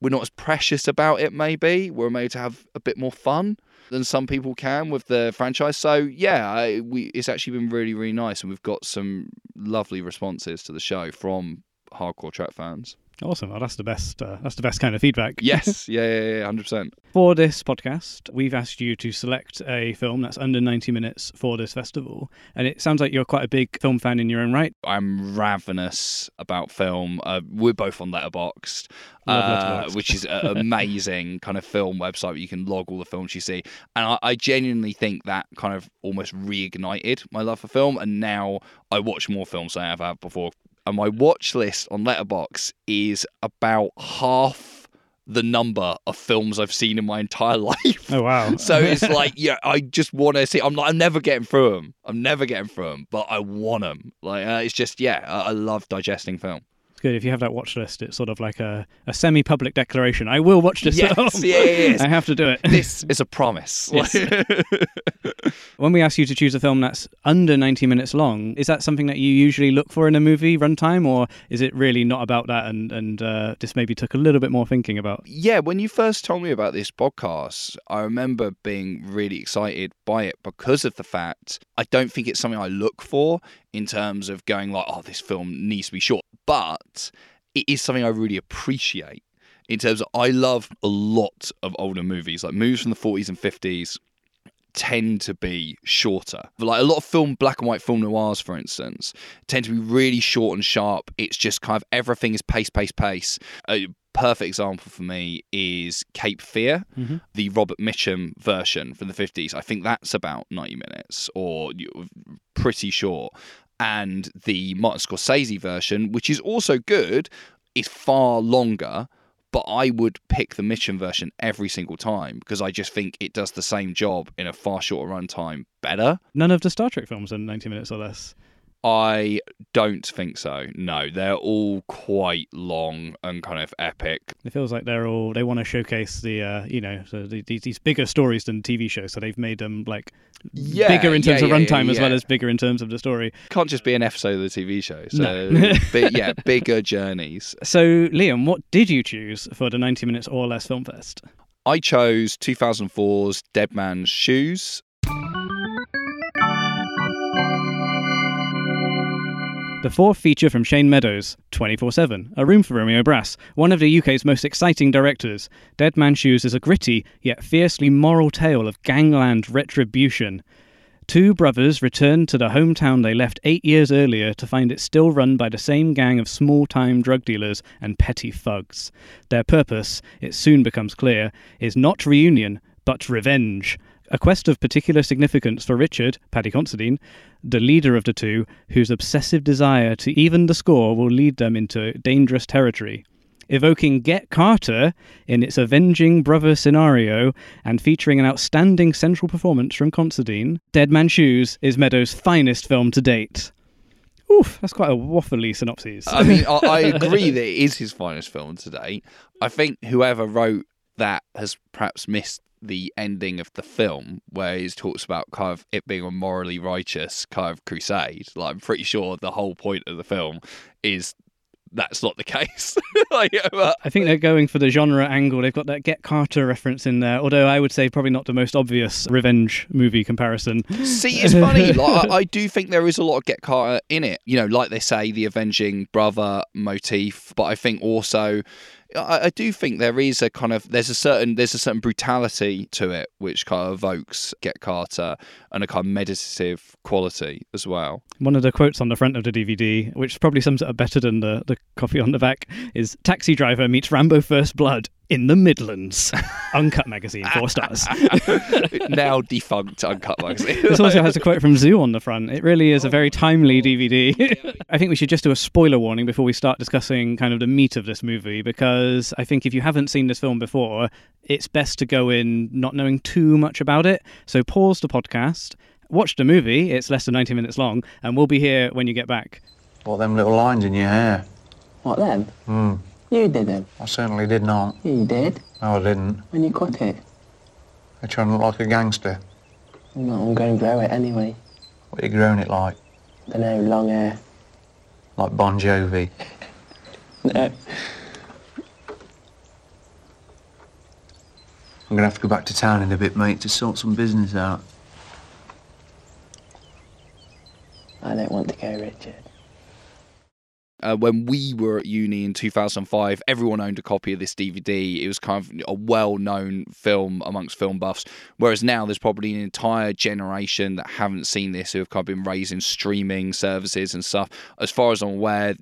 we're 0.00 0.10
not 0.10 0.20
as 0.22 0.28
precious 0.30 0.86
about 0.86 1.20
it. 1.20 1.32
Maybe 1.32 1.90
we're 1.90 2.08
able 2.08 2.28
to 2.28 2.38
have 2.38 2.66
a 2.74 2.80
bit 2.80 2.98
more 2.98 3.10
fun 3.12 3.56
than 3.88 4.04
some 4.04 4.26
people 4.26 4.54
can 4.54 4.90
with 4.90 5.06
the 5.06 5.32
franchise. 5.34 5.76
So 5.78 5.94
yeah, 5.94 6.50
I, 6.50 6.80
we 6.80 7.04
it's 7.14 7.28
actually 7.30 7.58
been 7.58 7.70
really 7.70 7.94
really 7.94 8.12
nice, 8.12 8.42
and 8.42 8.50
we've 8.50 8.62
got 8.62 8.84
some 8.84 9.30
lovely 9.56 10.02
responses 10.02 10.62
to 10.64 10.72
the 10.72 10.80
show 10.80 11.10
from 11.10 11.62
hardcore 11.96 12.32
Trek 12.32 12.52
fans. 12.52 12.96
Awesome. 13.22 13.48
Well, 13.48 13.60
that's 13.60 13.76
the 13.76 13.84
best. 13.84 14.20
Uh, 14.20 14.36
that's 14.42 14.56
the 14.56 14.62
best 14.62 14.78
kind 14.80 14.94
of 14.94 15.00
feedback. 15.00 15.34
Yes, 15.46 15.88
yeah, 15.88 16.02
yeah, 16.02 16.38
yeah, 16.38 16.44
hundred 16.44 16.62
percent. 16.62 16.94
For 17.12 17.34
this 17.34 17.62
podcast, 17.62 18.28
we've 18.32 18.52
asked 18.52 18.80
you 18.80 18.96
to 18.96 19.12
select 19.12 19.62
a 19.66 19.94
film 19.94 20.22
that's 20.22 20.36
under 20.36 20.60
90 20.60 20.90
minutes 20.90 21.30
for 21.36 21.56
this 21.56 21.72
festival. 21.72 22.32
And 22.56 22.66
it 22.66 22.82
sounds 22.82 23.00
like 23.00 23.12
you're 23.12 23.24
quite 23.24 23.44
a 23.44 23.48
big 23.48 23.80
film 23.80 24.00
fan 24.00 24.18
in 24.18 24.28
your 24.28 24.40
own 24.40 24.52
right. 24.52 24.74
I'm 24.84 25.38
ravenous 25.38 26.28
about 26.38 26.70
film. 26.70 27.20
Uh, 27.22 27.42
we're 27.48 27.74
both 27.74 28.00
on 28.00 28.10
Letterboxd, 28.10 28.88
uh, 29.28 29.88
which 29.92 30.12
is 30.12 30.24
an 30.24 30.56
amazing 30.56 31.38
kind 31.40 31.56
of 31.56 31.64
film 31.64 31.98
website 31.98 32.30
where 32.30 32.36
you 32.36 32.48
can 32.48 32.64
log 32.64 32.90
all 32.90 32.98
the 32.98 33.04
films 33.04 33.34
you 33.34 33.40
see. 33.40 33.62
And 33.94 34.04
I, 34.04 34.18
I 34.22 34.34
genuinely 34.34 34.92
think 34.92 35.24
that 35.24 35.46
kind 35.56 35.74
of 35.74 35.88
almost 36.02 36.34
reignited 36.34 37.24
my 37.30 37.42
love 37.42 37.60
for 37.60 37.68
film. 37.68 37.98
And 37.98 38.18
now 38.20 38.60
I 38.90 38.98
watch 38.98 39.28
more 39.28 39.46
films 39.46 39.74
than 39.74 39.84
I 39.84 39.92
ever 39.92 40.04
have 40.04 40.20
before. 40.20 40.50
And 40.86 40.96
my 40.96 41.08
watch 41.08 41.54
list 41.54 41.88
on 41.90 42.04
Letterboxd 42.04 42.72
is 42.86 43.26
about 43.42 43.90
half 43.98 44.86
the 45.26 45.42
number 45.42 45.96
of 46.06 46.16
films 46.16 46.60
I've 46.60 46.72
seen 46.72 46.98
in 46.98 47.04
my 47.04 47.18
entire 47.20 47.56
life. 47.74 48.12
Oh, 48.12 48.22
wow. 48.22 48.56
So 48.56 48.78
it's 48.78 49.02
like, 49.08 49.32
yeah, 49.36 49.58
I 49.64 49.80
just 49.80 50.12
want 50.12 50.36
to 50.36 50.46
see. 50.46 50.60
I'm 50.60 50.74
like, 50.74 50.88
I'm 50.88 50.98
never 50.98 51.20
getting 51.20 51.44
through 51.44 51.70
them. 51.70 51.94
I'm 52.04 52.22
never 52.22 52.46
getting 52.46 52.68
through 52.68 52.90
them, 52.90 53.06
but 53.10 53.26
I 53.28 53.40
want 53.40 53.82
them. 53.82 54.12
Like, 54.22 54.46
uh, 54.46 54.60
it's 54.62 54.74
just, 54.74 55.00
yeah, 55.00 55.24
I, 55.26 55.48
I 55.48 55.50
love 55.50 55.88
digesting 55.88 56.38
film. 56.38 56.60
It's 56.96 57.02
good. 57.02 57.14
If 57.14 57.24
you 57.24 57.30
have 57.30 57.40
that 57.40 57.52
watch 57.52 57.76
list, 57.76 58.00
it's 58.00 58.16
sort 58.16 58.30
of 58.30 58.40
like 58.40 58.58
a, 58.58 58.86
a 59.06 59.12
semi 59.12 59.42
public 59.42 59.74
declaration. 59.74 60.28
I 60.28 60.40
will 60.40 60.62
watch 60.62 60.80
this 60.80 60.96
Yes, 60.96 61.14
film. 61.14 61.28
yeah, 61.44 61.58
yes. 61.62 62.00
I 62.06 62.08
have 62.08 62.24
to 62.24 62.34
do 62.34 62.48
it. 62.48 62.60
This 62.64 63.04
is 63.10 63.20
a 63.20 63.26
promise. 63.26 63.90
Yes. 63.96 64.16
when 65.76 65.92
we 65.92 66.00
ask 66.00 66.16
you 66.16 66.24
to 66.24 66.34
choose 66.34 66.54
a 66.54 66.60
film 66.60 66.80
that's 66.80 67.06
under 67.26 67.54
90 67.54 67.86
minutes 67.86 68.14
long, 68.14 68.54
is 68.54 68.66
that 68.66 68.82
something 68.82 69.06
that 69.08 69.18
you 69.18 69.30
usually 69.30 69.70
look 69.72 69.92
for 69.92 70.08
in 70.08 70.14
a 70.16 70.20
movie 70.20 70.56
runtime, 70.56 71.06
or 71.06 71.26
is 71.50 71.60
it 71.60 71.74
really 71.74 72.02
not 72.02 72.22
about 72.22 72.46
that 72.46 72.64
and, 72.64 72.90
and 72.92 73.20
uh, 73.20 73.54
this 73.60 73.76
maybe 73.76 73.94
took 73.94 74.14
a 74.14 74.18
little 74.18 74.40
bit 74.40 74.50
more 74.50 74.66
thinking 74.66 74.96
about? 74.96 75.22
yeah, 75.26 75.58
when 75.58 75.78
you 75.78 75.88
first 75.88 76.24
told 76.24 76.42
me 76.42 76.50
about 76.50 76.72
this 76.72 76.90
podcast, 76.90 77.76
I 77.88 78.00
remember 78.00 78.52
being 78.62 79.02
really 79.06 79.38
excited 79.38 79.92
by 80.06 80.24
it 80.24 80.36
because 80.42 80.86
of 80.86 80.94
the 80.94 81.04
fact 81.04 81.62
I 81.78 81.84
don't 81.84 82.10
think 82.10 82.28
it's 82.28 82.40
something 82.40 82.60
I 82.60 82.68
look 82.68 83.02
for 83.02 83.40
in 83.72 83.86
terms 83.86 84.28
of 84.28 84.44
going 84.46 84.72
like, 84.72 84.86
oh, 84.88 85.02
this 85.02 85.20
film 85.20 85.68
needs 85.68 85.86
to 85.88 85.92
be 85.92 86.00
short, 86.00 86.24
but 86.46 87.10
it 87.54 87.64
is 87.68 87.82
something 87.82 88.04
I 88.04 88.08
really 88.08 88.36
appreciate. 88.36 89.22
In 89.68 89.78
terms 89.78 90.00
of, 90.00 90.08
I 90.14 90.28
love 90.30 90.68
a 90.82 90.86
lot 90.86 91.50
of 91.62 91.74
older 91.78 92.02
movies, 92.02 92.44
like 92.44 92.54
movies 92.54 92.82
from 92.82 92.90
the 92.90 92.96
40s 92.96 93.28
and 93.28 93.40
50s 93.40 93.98
tend 94.74 95.22
to 95.22 95.34
be 95.34 95.76
shorter. 95.82 96.42
Like 96.58 96.80
a 96.80 96.84
lot 96.84 96.98
of 96.98 97.04
film, 97.04 97.34
black 97.34 97.60
and 97.60 97.66
white 97.66 97.82
film 97.82 98.00
noirs, 98.00 98.40
for 98.40 98.56
instance, 98.56 99.12
tend 99.48 99.64
to 99.64 99.72
be 99.72 99.78
really 99.78 100.20
short 100.20 100.54
and 100.54 100.64
sharp. 100.64 101.10
It's 101.18 101.36
just 101.36 101.62
kind 101.62 101.76
of 101.76 101.84
everything 101.90 102.34
is 102.34 102.42
pace, 102.42 102.70
pace, 102.70 102.92
pace. 102.92 103.38
A 103.68 103.88
perfect 104.16 104.48
example 104.48 104.90
for 104.90 105.02
me 105.02 105.42
is 105.52 106.04
Cape 106.14 106.40
Fear, 106.40 106.84
Mhm. 106.98 107.20
the 107.34 107.48
Robert 107.50 107.78
Mitchum 107.78 108.32
version 108.38 108.94
from 108.94 109.08
the 109.08 109.14
50s. 109.14 109.54
I 109.54 109.60
think 109.60 109.84
that's 109.84 110.14
about 110.14 110.46
90 110.50 110.76
minutes 110.76 111.30
or 111.34 111.72
pretty 112.54 112.90
short. 112.90 113.32
And 113.78 114.30
the 114.46 114.74
Martin 114.74 115.00
Scorsese 115.00 115.60
version, 115.60 116.10
which 116.12 116.30
is 116.30 116.40
also 116.40 116.78
good, 116.78 117.28
is 117.74 117.86
far 117.88 118.40
longer 118.40 119.08
but 119.52 119.64
I 119.68 119.88
would 119.88 120.18
pick 120.28 120.56
the 120.56 120.62
Mitchum 120.62 120.98
version 120.98 121.30
every 121.38 121.70
single 121.70 121.96
time 121.96 122.40
because 122.40 122.60
I 122.60 122.70
just 122.70 122.92
think 122.92 123.16
it 123.20 123.32
does 123.32 123.52
the 123.52 123.62
same 123.62 123.94
job 123.94 124.28
in 124.36 124.46
a 124.46 124.52
far 124.52 124.82
shorter 124.82 125.10
runtime 125.10 125.64
better. 125.80 126.18
None 126.34 126.50
of 126.50 126.60
the 126.60 126.68
Star 126.68 126.90
Trek 126.90 127.08
films 127.08 127.32
are 127.32 127.38
90 127.38 127.70
minutes 127.70 127.90
or 127.90 127.96
less. 127.96 128.34
I 128.86 129.40
don't 129.72 130.06
think 130.06 130.38
so. 130.38 130.66
No, 130.76 131.10
they're 131.10 131.34
all 131.34 131.82
quite 131.88 132.46
long 132.52 133.16
and 133.24 133.42
kind 133.42 133.60
of 133.60 133.74
epic. 133.80 134.32
It 134.44 134.52
feels 134.52 134.70
like 134.70 134.84
they're 134.84 135.08
all 135.08 135.32
they 135.32 135.42
want 135.42 135.58
to 135.58 135.64
showcase 135.64 136.20
the 136.20 136.40
uh, 136.40 136.64
you 136.66 136.80
know 136.80 137.02
so 137.04 137.26
the, 137.26 137.42
these, 137.42 137.62
these 137.62 137.80
bigger 137.80 138.06
stories 138.06 138.44
than 138.44 138.62
TV 138.62 138.88
shows, 138.88 139.12
so 139.12 139.18
they've 139.18 139.36
made 139.36 139.58
them 139.58 139.82
like 139.88 140.12
Yeah, 140.52 140.86
bigger 140.86 141.12
in 141.16 141.20
terms 141.22 141.40
yeah, 141.40 141.46
of 141.46 141.50
yeah, 141.50 141.66
runtime 141.66 141.90
as 141.90 141.98
well 141.98 142.12
as 142.12 142.22
bigger 142.22 142.48
in 142.48 142.58
terms 142.58 142.80
of 142.80 142.90
the 142.90 142.98
story. 143.00 143.32
Can't 143.50 143.68
just 143.68 143.82
be 143.82 143.94
an 143.94 144.02
episode 144.02 144.34
of 144.34 144.40
the 144.40 144.46
TV 144.46 144.80
show. 144.84 145.04
So, 145.08 145.50
No. 145.50 145.72
but 145.92 146.12
yeah, 146.16 146.32
bigger 146.44 146.80
journeys. 146.80 147.56
So 147.64 147.80
Liam, 147.80 148.46
what 148.46 148.60
did 148.70 148.88
you 148.88 149.02
choose 149.02 149.48
for 149.52 149.68
the 149.68 149.78
90 149.78 150.06
minutes 150.06 150.28
or 150.28 150.46
less 150.46 150.64
film 150.64 150.84
fest? 150.84 151.22
I 151.64 151.80
chose 151.80 152.36
2004's 152.36 153.42
Dead 153.52 153.74
Man's 153.74 154.08
Shoes. 154.08 154.80
The 159.86 159.90
fourth 159.90 160.18
feature 160.18 160.50
from 160.50 160.64
Shane 160.64 160.90
Meadows, 160.90 161.36
24 161.52 161.92
7, 161.92 162.34
A 162.36 162.44
Room 162.44 162.64
for 162.64 162.74
Romeo 162.74 163.04
Brass, 163.04 163.36
one 163.54 163.70
of 163.70 163.78
the 163.78 163.98
UK's 164.00 164.24
most 164.24 164.44
exciting 164.44 164.90
directors. 164.90 165.48
Dead 165.76 165.96
Man 165.96 166.16
Shoes 166.16 166.44
is 166.44 166.54
a 166.54 166.58
gritty, 166.58 167.06
yet 167.22 167.44
fiercely 167.44 167.88
moral 167.88 168.32
tale 168.32 168.66
of 168.66 168.82
gangland 168.82 169.48
retribution. 169.48 170.42
Two 171.06 171.34
brothers 171.34 171.82
return 171.82 172.26
to 172.26 172.36
the 172.36 172.48
hometown 172.48 173.04
they 173.04 173.14
left 173.14 173.38
eight 173.44 173.64
years 173.64 173.92
earlier 173.92 174.34
to 174.34 174.44
find 174.44 174.72
it 174.72 174.80
still 174.80 175.12
run 175.12 175.36
by 175.36 175.48
the 175.48 175.56
same 175.56 175.94
gang 175.94 176.18
of 176.18 176.28
small 176.28 176.66
time 176.66 177.00
drug 177.00 177.24
dealers 177.24 177.62
and 177.80 177.96
petty 177.96 178.32
thugs. 178.32 178.90
Their 179.28 179.44
purpose, 179.44 180.02
it 180.20 180.34
soon 180.34 180.64
becomes 180.64 180.96
clear, 180.96 181.30
is 181.60 181.76
not 181.76 182.06
reunion, 182.06 182.60
but 182.84 183.08
revenge. 183.08 183.78
A 184.10 184.18
quest 184.18 184.48
of 184.48 184.60
particular 184.60 185.02
significance 185.02 185.64
for 185.64 185.76
Richard, 185.76 186.18
Paddy 186.30 186.50
Considine, 186.50 186.98
the 187.42 187.60
leader 187.60 187.96
of 187.96 188.04
the 188.04 188.12
two, 188.12 188.46
whose 188.70 188.90
obsessive 188.90 189.44
desire 189.44 189.94
to 189.96 190.18
even 190.18 190.46
the 190.46 190.54
score 190.54 190.96
will 190.96 191.10
lead 191.10 191.36
them 191.36 191.56
into 191.56 191.92
dangerous 191.98 192.46
territory. 192.46 193.04
Evoking 193.48 194.00
Get 194.00 194.30
Carter 194.30 194.92
in 195.26 195.42
its 195.42 195.56
avenging 195.56 196.22
brother 196.22 196.56
scenario 196.56 197.32
and 197.64 197.80
featuring 197.80 198.18
an 198.18 198.26
outstanding 198.26 198.92
central 198.92 199.28
performance 199.28 199.74
from 199.74 199.90
Considine, 199.90 200.60
Dead 200.72 200.90
Man 200.90 201.08
Shoes 201.08 201.58
is 201.62 201.78
Meadows' 201.78 202.12
finest 202.12 202.66
film 202.66 202.90
to 202.90 203.00
date. 203.00 203.52
Oof, 204.30 204.58
that's 204.60 204.72
quite 204.72 204.90
a 204.90 204.96
waffly 204.96 205.54
synopsis. 205.54 206.06
I 206.08 206.24
mean, 206.24 206.44
I, 206.46 206.58
I 206.64 206.80
agree 206.94 207.30
that 207.30 207.44
it 207.44 207.56
is 207.56 207.76
his 207.76 207.92
finest 207.92 208.30
film 208.30 208.56
to 208.56 208.70
date. 208.70 209.04
I 209.40 209.48
think 209.48 209.82
whoever 209.84 210.26
wrote 210.26 210.66
that 210.96 211.22
has 211.36 211.56
perhaps 211.72 212.08
missed 212.08 212.42
the 212.66 212.92
ending 212.96 213.40
of 213.40 213.52
the 213.54 213.62
film 213.62 214.20
where 214.30 214.58
he 214.58 214.68
talks 214.68 215.04
about 215.04 215.30
kind 215.32 215.52
of 215.52 215.66
it 215.72 215.86
being 215.86 216.04
a 216.04 216.10
morally 216.10 216.58
righteous 216.58 217.26
kind 217.26 217.50
of 217.50 217.64
crusade. 217.64 218.26
Like 218.34 218.54
I'm 218.54 218.60
pretty 218.60 218.82
sure 218.84 219.16
the 219.16 219.30
whole 219.30 219.54
point 219.54 219.84
of 219.86 219.96
the 219.96 220.04
film 220.04 220.40
is 220.82 221.14
that's 221.72 222.02
not 222.02 222.16
the 222.16 222.24
case. 222.24 222.78
like, 223.10 223.32
but- 223.50 223.76
I 223.84 223.90
think 223.90 224.06
they're 224.06 224.16
going 224.16 224.46
for 224.46 224.58
the 224.58 224.70
genre 224.70 225.06
angle. 225.06 225.42
They've 225.42 225.52
got 225.52 225.66
that 225.66 225.82
Get 225.82 226.02
Carter 226.02 226.46
reference 226.46 226.86
in 226.86 227.00
there, 227.00 227.18
although 227.18 227.46
I 227.46 227.60
would 227.60 227.72
say 227.72 227.90
probably 227.90 228.12
not 228.12 228.24
the 228.24 228.32
most 228.32 228.56
obvious 228.56 229.06
revenge 229.10 229.66
movie 229.70 230.04
comparison. 230.04 230.62
See, 230.84 231.20
it's 231.20 231.34
funny. 231.34 231.72
Like, 231.72 232.08
I, 232.10 232.14
I 232.18 232.24
do 232.24 232.48
think 232.48 232.70
there 232.70 232.86
is 232.86 232.98
a 232.98 233.04
lot 233.04 233.18
of 233.18 233.24
Get 233.24 233.42
Carter 233.42 233.80
in 233.88 234.04
it. 234.04 234.20
You 234.24 234.36
know, 234.36 234.46
like 234.46 234.70
they 234.70 234.78
say, 234.80 235.10
the 235.10 235.24
avenging 235.26 235.88
brother 235.92 236.42
motif. 236.54 237.32
But 237.36 237.44
I 237.44 237.54
think 237.56 237.82
also, 237.82 238.42
I, 238.96 239.26
I 239.26 239.30
do 239.30 239.52
think 239.52 239.78
there 239.78 239.98
is 240.00 240.22
a 240.22 240.30
kind 240.30 240.52
of 240.52 240.68
there's 240.70 240.90
a 240.90 240.94
certain 240.94 241.34
there's 241.34 241.54
a 241.54 241.58
certain 241.58 241.80
brutality 241.80 242.66
to 242.72 242.90
it, 242.90 243.08
which 243.18 243.46
kind 243.46 243.68
of 243.68 243.74
evokes 243.74 244.34
Get 244.40 244.60
Carter 244.60 245.16
and 245.52 245.62
a 245.62 245.66
kind 245.66 245.86
of 245.86 245.92
meditative 245.92 246.76
quality 246.84 247.46
as 247.54 247.66
well. 247.66 248.02
One 248.18 248.36
of 248.36 248.42
the 248.42 248.52
quotes 248.52 248.80
on 248.80 248.88
the 248.88 248.96
front 248.96 249.16
of 249.16 249.24
the 249.24 249.32
DVD, 249.32 249.94
which 249.94 250.20
probably 250.20 250.40
sums 250.40 250.62
it 250.62 250.68
up 250.68 250.76
better 250.76 251.00
than 251.00 251.20
the, 251.20 251.42
the 251.46 251.56
copy 251.76 252.00
on 252.00 252.12
the 252.12 252.18
back, 252.18 252.48
is 252.74 252.96
Taxi 253.04 253.34
driver 253.34 253.68
meets 253.68 253.92
Rambo 253.92 254.20
First 254.20 254.56
Blood 254.56 254.88
in 255.08 255.26
the 255.26 255.36
Midlands. 255.36 256.12
Uncut 256.54 256.86
magazine, 256.86 257.24
four 257.34 257.48
stars. 257.48 257.86
now 258.88 259.20
defunct 259.20 259.84
uncut 259.84 260.20
magazine. 260.22 260.62
This 260.62 260.80
also 260.80 261.02
has 261.02 261.16
a 261.16 261.20
quote 261.20 261.40
from 261.40 261.56
Zoo 261.56 261.80
on 261.80 261.92
the 261.92 262.00
front. 262.00 262.30
It 262.30 262.42
really 262.42 262.72
is 262.72 262.84
a 262.84 262.88
very 262.88 263.10
timely 263.10 263.60
DVD. 263.60 264.62
I 264.70 264.78
think 264.78 264.88
we 264.88 264.96
should 264.96 265.08
just 265.08 265.24
do 265.24 265.30
a 265.30 265.36
spoiler 265.36 265.78
warning 265.78 266.06
before 266.06 266.24
we 266.24 266.32
start 266.32 266.58
discussing 266.58 267.16
kind 267.16 267.34
of 267.34 267.40
the 267.40 267.46
meat 267.46 267.76
of 267.76 267.86
this 267.86 268.02
movie, 268.02 268.42
because 268.42 269.12
I 269.18 269.24
think 269.24 269.46
if 269.46 269.54
you 269.54 269.60
haven't 269.60 269.88
seen 269.88 270.06
this 270.06 270.18
film 270.18 270.38
before, 270.38 270.88
it's 271.24 271.48
best 271.48 271.78
to 271.80 271.86
go 271.86 272.08
in 272.08 272.48
not 272.52 272.74
knowing 272.74 273.00
too 273.00 273.36
much 273.38 273.60
about 273.60 273.86
it. 273.86 274.02
So 274.26 274.42
pause 274.42 274.80
the 274.80 274.88
podcast, 274.88 275.54
watch 275.90 276.16
the 276.16 276.24
movie, 276.24 276.72
it's 276.72 276.90
less 276.90 277.04
than 277.04 277.12
90 277.12 277.34
minutes 277.34 277.58
long, 277.58 277.84
and 278.02 278.16
we'll 278.16 278.26
be 278.26 278.40
here 278.40 278.70
when 278.72 278.86
you 278.86 278.94
get 278.94 279.06
back. 279.06 279.42
What 279.84 279.98
them 279.98 280.16
little 280.16 280.34
lines 280.34 280.64
in 280.64 280.74
your 280.74 280.88
hair? 280.88 281.24
What 281.82 281.98
them? 281.98 282.24
Hmm. 282.46 282.74
You 283.16 283.28
didn't. 283.28 283.66
I 283.80 283.86
certainly 283.86 284.26
did 284.26 284.42
not. 284.42 284.76
You 284.84 285.06
did. 285.06 285.40
No, 285.62 285.76
I 285.76 285.78
didn't. 285.78 286.22
When 286.32 286.44
you 286.44 286.52
cut 286.52 286.82
it. 286.82 286.96
I 288.02 288.06
trying 288.06 288.26
to 288.26 288.34
look 288.34 288.42
like 288.42 288.60
a 288.60 288.66
gangster. 288.66 289.18
No, 289.94 290.12
I'm 290.12 290.34
going 290.34 290.58
to 290.58 290.62
grow 290.62 290.80
it 290.80 290.90
anyway. 290.90 291.34
What 291.88 292.02
are 292.02 292.06
you 292.06 292.12
growing 292.12 292.40
it 292.40 292.48
like? 292.48 292.76
Don't 293.30 293.40
know, 293.40 293.60
long 293.62 293.88
hair. 293.88 294.18
Like 295.16 295.34
Bon 295.34 295.58
Jovi. 295.58 296.10
No. 297.24 297.50
I'm 301.88 301.96
gonna 301.96 302.02
have 302.02 302.14
to 302.14 302.20
go 302.20 302.28
back 302.28 302.44
to 302.46 302.54
town 302.54 302.82
in 302.82 302.92
a 302.92 302.96
bit, 302.96 303.16
mate, 303.16 303.40
to 303.40 303.48
sort 303.48 303.78
some 303.78 303.96
business 303.96 304.36
out. 304.36 304.62
I 308.00 308.14
don't 308.14 308.30
want 308.30 308.48
to 308.50 308.56
go, 308.56 308.78
Richard. 308.78 309.25
Uh, 310.82 310.96
when 310.96 311.26
we 311.26 311.54
were 311.54 311.78
at 311.78 311.86
uni 311.86 312.24
in 312.24 312.34
2005, 312.34 313.22
everyone 313.26 313.60
owned 313.60 313.78
a 313.78 313.82
copy 313.82 314.12
of 314.12 314.18
this 314.18 314.34
DVD. 314.34 315.00
It 315.02 315.08
was 315.08 315.18
kind 315.18 315.44
of 315.44 315.62
a 315.68 315.72
well 315.72 316.18
known 316.18 316.66
film 316.72 317.22
amongst 317.24 317.58
film 317.58 317.78
buffs. 317.78 318.04
Whereas 318.36 318.62
now 318.62 318.84
there's 318.84 318.98
probably 318.98 319.34
an 319.34 319.40
entire 319.40 319.92
generation 319.92 320.76
that 320.76 320.88
haven't 320.88 321.26
seen 321.26 321.52
this 321.52 321.72
who 321.72 321.78
have 321.78 321.90
kind 321.90 322.02
of 322.02 322.06
been 322.06 322.22
raised 322.22 322.52
in 322.52 322.60
streaming 322.60 323.32
services 323.32 323.94
and 323.94 324.04
stuff. 324.04 324.28
As 324.58 324.70
far 324.70 324.92
as 324.92 325.02
I'm 325.02 325.10
aware, 325.10 325.54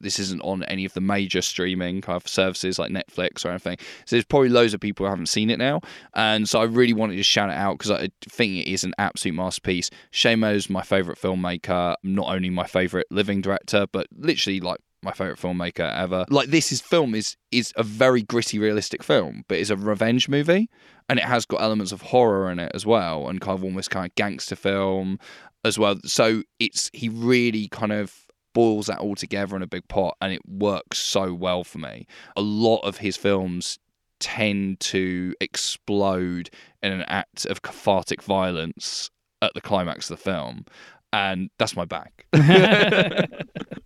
this 0.00 0.18
isn't 0.18 0.40
on 0.42 0.62
any 0.64 0.84
of 0.84 0.92
the 0.94 1.00
major 1.00 1.42
streaming 1.42 2.00
kind 2.00 2.16
of 2.16 2.26
services 2.28 2.78
like 2.78 2.90
Netflix 2.90 3.44
or 3.44 3.50
anything. 3.50 3.78
So 4.04 4.16
there's 4.16 4.24
probably 4.24 4.48
loads 4.48 4.74
of 4.74 4.80
people 4.80 5.06
who 5.06 5.10
haven't 5.10 5.28
seen 5.28 5.50
it 5.50 5.58
now. 5.58 5.80
And 6.14 6.48
so 6.48 6.60
I 6.60 6.64
really 6.64 6.92
wanted 6.94 7.16
to 7.16 7.22
shout 7.22 7.50
it 7.50 7.56
out 7.56 7.78
because 7.78 7.90
I 7.90 8.08
think 8.22 8.54
it 8.54 8.70
is 8.70 8.84
an 8.84 8.94
absolute 8.98 9.34
masterpiece. 9.34 9.90
Shamo's 10.12 10.70
my 10.70 10.82
favourite 10.82 11.20
filmmaker, 11.20 11.96
not 12.02 12.28
only 12.28 12.50
my 12.50 12.66
favourite 12.66 13.06
living 13.10 13.40
director, 13.40 13.86
but 13.92 14.06
literally 14.16 14.60
like 14.60 14.80
my 15.02 15.12
favorite 15.12 15.38
filmmaker 15.38 15.92
ever. 15.96 16.24
Like 16.28 16.48
this 16.48 16.72
is 16.72 16.80
film 16.80 17.14
is 17.14 17.36
is 17.52 17.72
a 17.76 17.82
very 17.82 18.22
gritty, 18.22 18.58
realistic 18.58 19.02
film, 19.02 19.44
but 19.48 19.58
it's 19.58 19.70
a 19.70 19.76
revenge 19.76 20.28
movie, 20.28 20.68
and 21.08 21.18
it 21.18 21.24
has 21.24 21.44
got 21.44 21.60
elements 21.60 21.92
of 21.92 22.02
horror 22.02 22.50
in 22.50 22.58
it 22.58 22.72
as 22.74 22.84
well, 22.84 23.28
and 23.28 23.40
kind 23.40 23.56
of 23.56 23.64
almost 23.64 23.90
kind 23.90 24.06
of 24.06 24.14
gangster 24.14 24.56
film 24.56 25.18
as 25.64 25.78
well. 25.78 25.96
So 26.04 26.42
it's 26.58 26.90
he 26.92 27.08
really 27.08 27.68
kind 27.68 27.92
of 27.92 28.14
boils 28.54 28.86
that 28.86 28.98
all 28.98 29.14
together 29.14 29.56
in 29.56 29.62
a 29.62 29.66
big 29.66 29.86
pot, 29.88 30.16
and 30.20 30.32
it 30.32 30.42
works 30.48 30.98
so 30.98 31.32
well 31.34 31.64
for 31.64 31.78
me. 31.78 32.06
A 32.36 32.40
lot 32.40 32.78
of 32.80 32.98
his 32.98 33.16
films 33.16 33.78
tend 34.20 34.80
to 34.80 35.34
explode 35.40 36.50
in 36.82 36.92
an 36.92 37.02
act 37.02 37.44
of 37.46 37.62
cathartic 37.62 38.22
violence 38.22 39.10
at 39.40 39.54
the 39.54 39.60
climax 39.60 40.10
of 40.10 40.18
the 40.18 40.22
film 40.22 40.64
and 41.12 41.50
that's 41.58 41.76
my 41.76 41.84
back. 41.84 42.26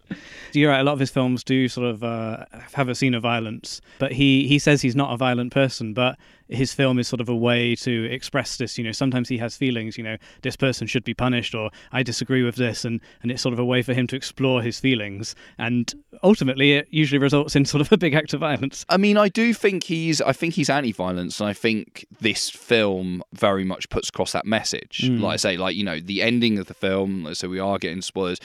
You're 0.52 0.70
right. 0.70 0.80
A 0.80 0.84
lot 0.84 0.92
of 0.92 1.00
his 1.00 1.10
films 1.10 1.44
do 1.44 1.68
sort 1.68 1.86
of 1.86 2.04
uh, 2.04 2.44
have 2.72 2.88
a 2.88 2.94
scene 2.94 3.14
of 3.14 3.22
violence, 3.22 3.80
but 3.98 4.12
he 4.12 4.46
he 4.46 4.58
says 4.58 4.82
he's 4.82 4.96
not 4.96 5.12
a 5.12 5.16
violent 5.16 5.52
person. 5.52 5.94
But 5.94 6.18
his 6.48 6.72
film 6.72 6.98
is 6.98 7.08
sort 7.08 7.20
of 7.20 7.28
a 7.28 7.34
way 7.34 7.74
to 7.76 8.04
express 8.10 8.56
this. 8.56 8.76
You 8.78 8.84
know, 8.84 8.92
sometimes 8.92 9.28
he 9.28 9.38
has 9.38 9.56
feelings. 9.56 9.96
You 9.96 10.04
know, 10.04 10.16
this 10.42 10.56
person 10.56 10.86
should 10.86 11.04
be 11.04 11.14
punished, 11.14 11.54
or 11.54 11.70
I 11.92 12.02
disagree 12.02 12.42
with 12.42 12.56
this, 12.56 12.84
and 12.84 13.00
and 13.22 13.30
it's 13.30 13.42
sort 13.42 13.52
of 13.52 13.58
a 13.58 13.64
way 13.64 13.82
for 13.82 13.94
him 13.94 14.06
to 14.08 14.16
explore 14.16 14.62
his 14.62 14.78
feelings. 14.78 15.34
And 15.58 15.92
ultimately, 16.22 16.74
it 16.74 16.88
usually 16.90 17.18
results 17.18 17.56
in 17.56 17.64
sort 17.64 17.80
of 17.80 17.92
a 17.92 17.96
big 17.96 18.14
act 18.14 18.34
of 18.34 18.40
violence. 18.40 18.84
I 18.88 18.96
mean, 18.96 19.16
I 19.16 19.28
do 19.28 19.54
think 19.54 19.84
he's 19.84 20.20
I 20.20 20.32
think 20.32 20.54
he's 20.54 20.70
anti-violence, 20.70 21.40
and 21.40 21.48
I 21.48 21.52
think 21.52 22.06
this 22.20 22.50
film 22.50 23.22
very 23.32 23.64
much 23.64 23.88
puts 23.88 24.08
across 24.08 24.32
that 24.32 24.46
message. 24.46 25.02
Mm. 25.04 25.20
Like 25.20 25.34
I 25.34 25.36
say, 25.36 25.56
like 25.56 25.76
you 25.76 25.84
know, 25.84 26.00
the 26.00 26.22
ending 26.22 26.58
of 26.58 26.66
the 26.66 26.74
film. 26.74 27.34
So 27.34 27.48
we 27.48 27.58
are 27.58 27.78
getting 27.78 28.02
spoilers 28.02 28.38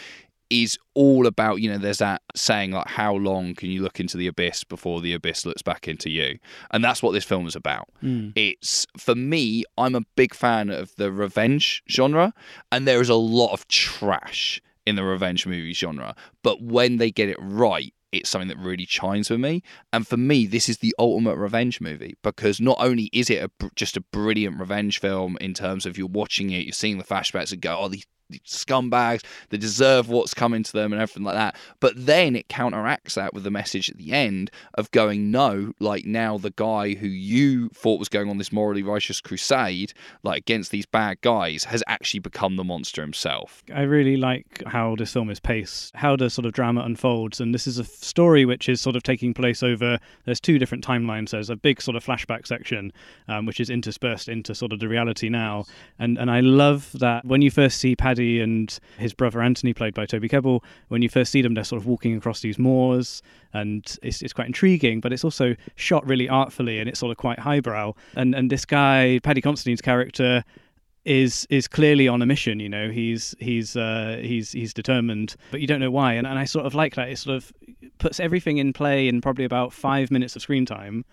is 0.50 0.78
all 0.94 1.28
about 1.28 1.56
you 1.62 1.70
know 1.70 1.78
there's 1.78 1.98
that 1.98 2.22
saying 2.36 2.72
like 2.72 2.88
how 2.88 3.14
long 3.14 3.54
can 3.54 3.70
you 3.70 3.82
look 3.82 4.00
into 4.00 4.18
the 4.18 4.28
abyss 4.28 4.64
before 4.64 5.02
the 5.02 5.14
abyss 5.14 5.46
looks 5.46 5.62
back 5.62 5.88
into 5.88 6.10
you? 6.10 6.40
And 6.72 6.84
that's 6.84 7.04
what 7.04 7.12
this 7.12 7.26
film 7.26 7.48
is 7.48 7.56
about. 7.56 7.90
Mm. 8.04 8.34
it's 8.36 8.86
for 8.98 9.16
me 9.16 9.64
i'm 9.78 9.96
a 9.96 10.02
big 10.16 10.34
fan 10.34 10.70
of 10.70 10.96
the 10.96 11.12
revenge 11.12 11.84
genre 11.90 12.34
and 12.72 12.88
there 12.88 13.02
is 13.02 13.10
a 13.10 13.16
lot 13.16 13.54
of 13.54 13.68
trash 13.68 14.62
in 14.86 14.96
the 14.96 15.04
revenge 15.04 15.46
movie 15.46 15.74
genre. 15.74 16.16
But 16.44 16.62
when 16.62 16.98
they 16.98 17.12
get 17.12 17.30
it 17.30 17.38
right 17.40 17.94
it's 18.14 18.30
something 18.30 18.48
that 18.48 18.58
really 18.58 18.86
shines 18.86 19.30
with 19.30 19.40
me. 19.40 19.62
And 19.92 20.08
for 20.08 20.18
me 20.18 20.46
this 20.46 20.70
is 20.70 20.78
the 20.78 20.96
ultimate 20.98 21.36
revenge 21.36 21.82
movie 21.82 22.16
because 22.24 22.62
not 22.62 22.78
only 22.80 23.10
is 23.12 23.30
it 23.30 23.44
a, 23.44 23.70
just 23.76 23.98
a 23.98 24.02
brilliant 24.02 24.60
revenge 24.60 25.00
film 25.00 25.38
in 25.42 25.54
terms 25.54 25.86
of 25.86 25.98
you're 25.98 26.08
watching 26.08 26.52
it 26.52 26.66
you're 26.66 26.74
seeing 26.74 26.98
the 26.98 27.04
flashbacks 27.04 27.52
and 27.52 27.62
go 27.62 27.78
oh 27.78 27.88
these 27.90 28.06
scumbags 28.46 29.24
they 29.50 29.58
deserve 29.58 30.10
what's 30.10 30.34
coming 30.34 30.64
to 30.64 30.74
them 30.74 30.92
and 30.94 31.02
everything 31.02 31.24
like 31.24 31.36
that 31.36 31.56
but 31.80 31.94
then 31.96 32.36
it 32.36 32.48
counteracts 32.50 33.16
that 33.16 33.34
with 33.34 33.44
the 33.44 33.52
message 33.52 33.90
at 33.90 33.98
the 33.98 34.12
end 34.12 34.52
of 34.76 34.90
going 34.92 35.32
no 35.32 35.74
like 35.80 36.06
now 36.06 36.38
the 36.38 36.52
guy 36.52 36.94
who 36.94 37.08
you 37.08 37.70
thought 37.70 38.00
was 38.00 38.10
going 38.10 38.30
on 38.30 38.38
this 38.38 38.52
morally 38.52 38.84
righteous 38.84 39.22
crusade 39.22 39.94
like 40.24 40.40
against 40.40 40.72
these 40.72 40.86
bad 40.86 41.20
guys 41.22 41.64
has 41.64 41.84
actually 41.88 42.20
become 42.20 42.56
the 42.56 42.64
monster 42.64 43.02
himself 43.02 43.64
I 43.74 43.82
really 43.82 44.18
like 44.18 44.64
how 44.66 44.96
this 44.96 45.14
film 45.14 45.30
is 45.30 45.40
paced, 45.40 45.96
how 45.96 46.16
the 46.16 46.30
sort 46.30 46.46
of 46.46 46.54
drama 46.54 46.82
unfolds, 46.82 47.40
and 47.40 47.54
this 47.54 47.68
is 47.68 47.78
a 47.78 47.84
story 47.84 48.46
which 48.46 48.70
is 48.70 48.82
sort 48.82 48.96
of 48.96 49.04
taking 49.04 49.34
place 49.34 49.62
over. 49.62 50.00
There's 50.26 50.40
two 50.40 50.58
different 50.58 50.86
timelines. 50.86 51.32
There's 51.32 51.50
a 51.50 51.56
big 51.56 51.82
sort 51.82 51.96
of 51.96 52.06
flashback 52.06 52.48
section, 52.48 52.92
um, 53.28 53.46
which 53.46 53.60
is 53.60 53.70
interspersed 53.70 54.30
into 54.30 54.56
sort 54.56 54.74
of 54.74 54.80
the 54.80 54.88
reality 54.88 55.30
now, 55.30 55.66
and 56.00 56.18
and 56.18 56.32
I 56.32 56.40
love 56.40 56.92
that 56.96 57.26
when 57.26 57.42
you 57.42 57.52
first 57.52 57.78
see 57.78 57.96
Paddy 57.96 58.17
and 58.18 58.78
his 58.98 59.14
brother 59.14 59.42
Anthony, 59.42 59.74
played 59.74 59.94
by 59.94 60.06
Toby 60.06 60.30
Kebbell, 60.30 60.64
when 60.90 61.02
you 61.02 61.10
first 61.10 61.32
see 61.32 61.42
them, 61.42 61.54
they're 61.54 61.64
sort 61.64 61.82
of 61.82 61.88
walking 61.88 62.16
across 62.16 62.42
these 62.42 62.58
moors, 62.60 63.22
and 63.54 63.98
it's 64.02 64.22
it's 64.22 64.34
quite 64.34 64.48
intriguing, 64.48 65.00
but 65.00 65.14
it's 65.14 65.24
also 65.24 65.56
shot 65.76 66.06
really 66.06 66.30
artfully, 66.30 66.80
and 66.80 66.90
it's 66.90 67.00
sort 67.00 67.12
of 67.12 67.18
quite 67.18 67.40
highbrow. 67.40 67.94
And 68.16 68.36
and 68.36 68.50
this 68.50 68.66
guy, 68.66 69.20
Paddy 69.24 69.42
Considine's 69.42 69.82
character 69.82 70.44
is 71.06 71.48
is 71.50 71.68
clearly 71.68 72.08
on 72.08 72.22
a 72.22 72.26
mission. 72.26 72.60
You 72.60 72.70
know, 72.70 72.90
he's 72.90 73.34
he's 73.40 73.76
uh, 73.76 74.20
he's 74.22 74.52
he's 74.52 74.74
determined, 74.74 75.36
but 75.52 75.62
you 75.62 75.68
don't 75.68 75.80
know 75.80 75.92
why. 75.92 76.14
And 76.14 76.28
and 76.28 76.38
I 76.38 76.46
sort 76.46 76.66
of 76.66 76.76
like 76.76 76.96
that. 76.96 77.10
It 77.10 77.18
sort 77.18 77.38
of 77.38 77.54
puts 77.98 78.20
everything 78.20 78.58
in 78.58 78.74
play 78.74 79.08
in 79.08 79.22
probably 79.22 79.46
about 79.46 79.74
five 79.74 80.12
minutes 80.12 80.36
of 80.36 80.42
screen 80.42 80.66
time 80.66 81.06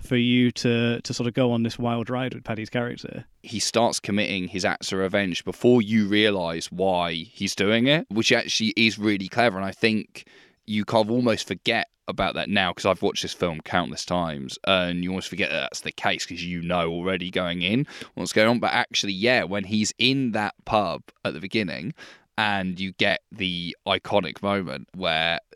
for 0.00 0.16
you 0.16 0.50
to 0.50 1.00
to 1.02 1.14
sort 1.14 1.26
of 1.28 1.34
go 1.34 1.52
on 1.52 1.62
this 1.62 1.78
wild 1.78 2.10
ride 2.10 2.34
with 2.34 2.44
Paddy's 2.44 2.70
character. 2.70 3.24
he 3.42 3.60
starts 3.60 4.00
committing 4.00 4.48
his 4.48 4.64
acts 4.64 4.92
of 4.92 4.98
revenge 4.98 5.44
before 5.44 5.82
you 5.82 6.06
realize 6.06 6.70
why 6.72 7.12
he's 7.12 7.54
doing 7.54 7.86
it, 7.86 8.06
which 8.10 8.32
actually 8.32 8.72
is 8.76 8.98
really 8.98 9.28
clever. 9.28 9.56
And 9.56 9.64
I 9.64 9.72
think 9.72 10.26
you 10.66 10.84
kind 10.84 11.06
of 11.06 11.10
almost 11.10 11.46
forget 11.46 11.88
about 12.08 12.34
that 12.34 12.48
now 12.48 12.72
because 12.72 12.86
I've 12.86 13.02
watched 13.02 13.22
this 13.22 13.32
film 13.32 13.60
countless 13.60 14.04
times 14.04 14.58
and 14.66 15.02
you 15.04 15.10
almost 15.10 15.28
forget 15.28 15.50
that 15.50 15.60
that's 15.60 15.80
the 15.80 15.92
case 15.92 16.26
because 16.26 16.44
you 16.44 16.60
know 16.60 16.90
already 16.90 17.30
going 17.30 17.62
in 17.62 17.86
what's 18.14 18.32
going 18.32 18.48
on. 18.48 18.58
But 18.58 18.72
actually, 18.72 19.12
yeah, 19.12 19.44
when 19.44 19.64
he's 19.64 19.94
in 19.98 20.32
that 20.32 20.54
pub 20.64 21.02
at 21.24 21.34
the 21.34 21.40
beginning 21.40 21.94
and 22.36 22.80
you 22.80 22.92
get 22.92 23.20
the 23.30 23.76
iconic 23.86 24.42
moment 24.42 24.88
where. 24.94 25.38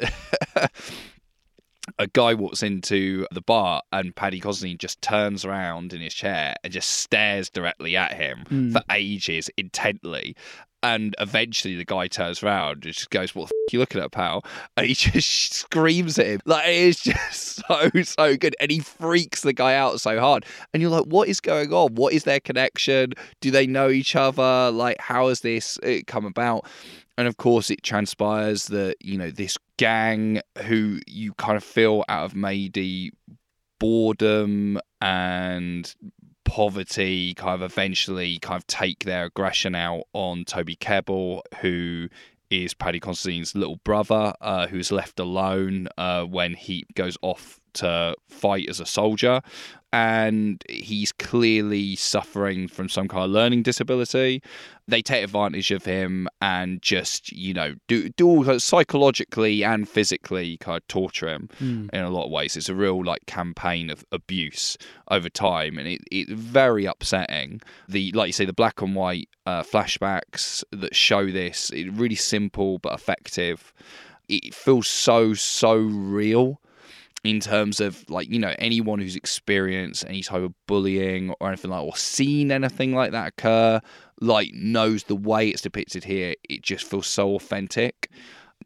a 1.99 2.07
guy 2.07 2.35
walks 2.35 2.63
into 2.63 3.27
the 3.33 3.41
bar 3.43 3.83
and 3.93 4.15
Paddy 4.17 4.41
Considine 4.41 4.79
just 4.79 5.03
turns 5.03 5.45
around 5.45 5.93
in 5.93 6.01
his 6.01 6.15
chair 6.15 6.55
and 6.65 6.73
just 6.73 6.91
stares 6.91 7.51
directly 7.51 7.97
at 7.97 8.15
him 8.15 8.45
Mm. 8.51 8.73
for 8.73 8.83
ages 8.91 9.51
intently. 9.57 10.35
And 10.85 11.15
eventually 11.19 11.77
the 11.77 11.85
guy 11.87 12.09
turns 12.09 12.43
around 12.43 12.85
and 12.85 12.93
just 12.93 13.09
goes, 13.09 13.35
What 13.35 13.49
the 13.49 13.55
f- 13.69 13.73
you 13.73 13.79
looking 13.79 14.03
at, 14.03 14.13
pal? 14.13 14.45
And 14.77 14.87
he 14.87 14.95
just 14.95 15.55
screams 15.55 16.19
at 16.19 16.27
him. 16.27 16.41
Like, 16.45 16.69
it 16.69 16.75
is 16.75 17.01
just 17.01 17.63
so, 17.69 17.91
so 18.03 18.37
good. 18.37 18.55
And 18.61 18.71
he 18.71 18.81
freaks 18.81 19.41
the 19.41 19.55
guy 19.55 19.75
out 19.77 19.99
so 20.01 20.21
hard. 20.21 20.45
And 20.73 20.83
you're 20.83 20.91
like, 20.91 21.07
What 21.07 21.29
is 21.29 21.41
going 21.41 21.73
on? 21.73 21.95
What 21.95 22.13
is 22.13 22.25
their 22.25 22.41
connection? 22.41 23.15
Do 23.41 23.51
they 23.51 23.67
know 23.67 23.89
each 23.89 24.15
other? 24.15 24.71
Like, 24.71 25.01
how 25.01 25.29
has 25.29 25.41
this 25.41 25.79
uh, 25.79 26.01
come 26.07 26.27
about? 26.27 26.67
And 27.17 27.29
of 27.29 27.39
course, 27.39 27.71
it 27.71 27.83
transpires 27.83 28.67
that, 28.67 28.97
you 29.01 29.17
know, 29.17 29.31
this 29.31 29.57
gang 29.79 30.43
who 30.65 31.01
you 31.07 31.33
kind 31.35 31.57
of 31.57 31.65
feel 31.65 32.05
out 32.09 32.25
of 32.25 32.35
maybe 32.35 33.13
boredom 33.79 34.81
and 35.01 35.95
poverty 36.45 37.35
kind 37.35 37.55
of 37.55 37.63
eventually 37.63 38.39
kind 38.39 38.59
of 38.59 38.67
take 38.67 39.05
their 39.05 39.27
aggression 39.27 39.75
out 39.75 40.05
on 40.13 40.45
Toby 40.45 40.77
Kebbell, 40.77 41.43
who 41.61 42.09
is 42.51 42.75
Paddy 42.75 43.01
Considine's 43.01 43.55
little 43.55 43.77
brother, 43.77 44.35
uh, 44.41 44.67
who's 44.67 44.93
left 44.93 45.19
alone 45.19 45.89
uh, 45.99 46.25
when 46.25 46.55
he 46.55 46.85
goes 46.95 47.17
off 47.23 47.61
to 47.75 48.15
fight 48.29 48.69
as 48.69 48.81
a 48.81 48.87
soldier. 48.87 49.41
And 49.95 50.61
he's 50.69 51.13
clearly 51.13 51.95
suffering 51.95 52.67
from 52.67 52.89
some 52.89 53.07
kind 53.07 53.25
of 53.25 53.31
learning 53.31 53.63
disability. 53.63 54.43
They 54.89 55.03
take 55.03 55.23
advantage 55.23 55.71
of 55.71 55.85
him 55.85 56.29
and 56.43 56.83
just, 56.83 57.31
you 57.31 57.55
know, 57.55 57.75
do, 57.87 58.09
do 58.09 58.27
all 58.27 58.59
psychologically 58.59 59.63
and 59.63 59.89
physically 59.89 60.57
kind 60.57 60.77
of 60.79 60.87
torture 60.89 61.29
him 61.29 61.49
Mm. 61.61 61.91
in 61.93 62.01
a 62.01 62.11
lot 62.11 62.25
of 62.27 62.33
ways. 62.33 62.57
It's 62.57 62.69
a 62.69 62.75
real 62.75 63.05
like 63.05 63.25
campaign 63.27 63.89
of 63.89 64.05
abuse 64.11 64.77
over 65.13 65.29
time, 65.31 65.79
and 65.79 65.87
it, 65.87 66.01
it's 66.11 66.33
very 66.33 66.87
upsetting. 66.87 67.61
The 67.89 68.11
like 68.13 68.27
you 68.27 68.33
say, 68.33 68.45
the 68.47 68.53
black 68.53 68.83
and 68.83 68.97
white 68.97 69.29
uh, 69.47 69.63
flashbacks 69.63 70.65
that 70.73 70.97
show 70.97 71.31
this, 71.31 71.71
it 71.71 71.93
really 71.93 72.17
simple 72.17 72.79
but 72.79 72.95
effective. 72.95 73.73
it 74.29 74.55
feels 74.55 74.89
so 74.89 75.35
so 75.35 75.77
real 75.77 76.61
in 77.25 77.41
terms 77.41 77.81
of 77.81 78.09
like 78.11 78.29
you 78.29 78.39
know 78.39 78.55
anyone 78.59 79.01
who's 79.01 79.17
experienced 79.17 80.05
any 80.07 80.23
type 80.23 80.43
of 80.43 80.55
bullying 80.67 81.35
or 81.41 81.49
anything 81.49 81.71
like 81.71 81.83
or 81.83 81.97
seen 81.97 82.53
anything 82.53 82.95
like 82.95 83.13
that 83.13 83.29
occur 83.29 83.81
like 84.21 84.53
knows 84.53 85.05
the 85.05 85.17
way 85.17 85.49
it's 85.49 85.63
depicted 85.63 86.05
here 86.05 86.35
it 86.49 86.63
just 86.63 86.85
feels 86.85 87.07
so 87.07 87.35
authentic. 87.35 88.11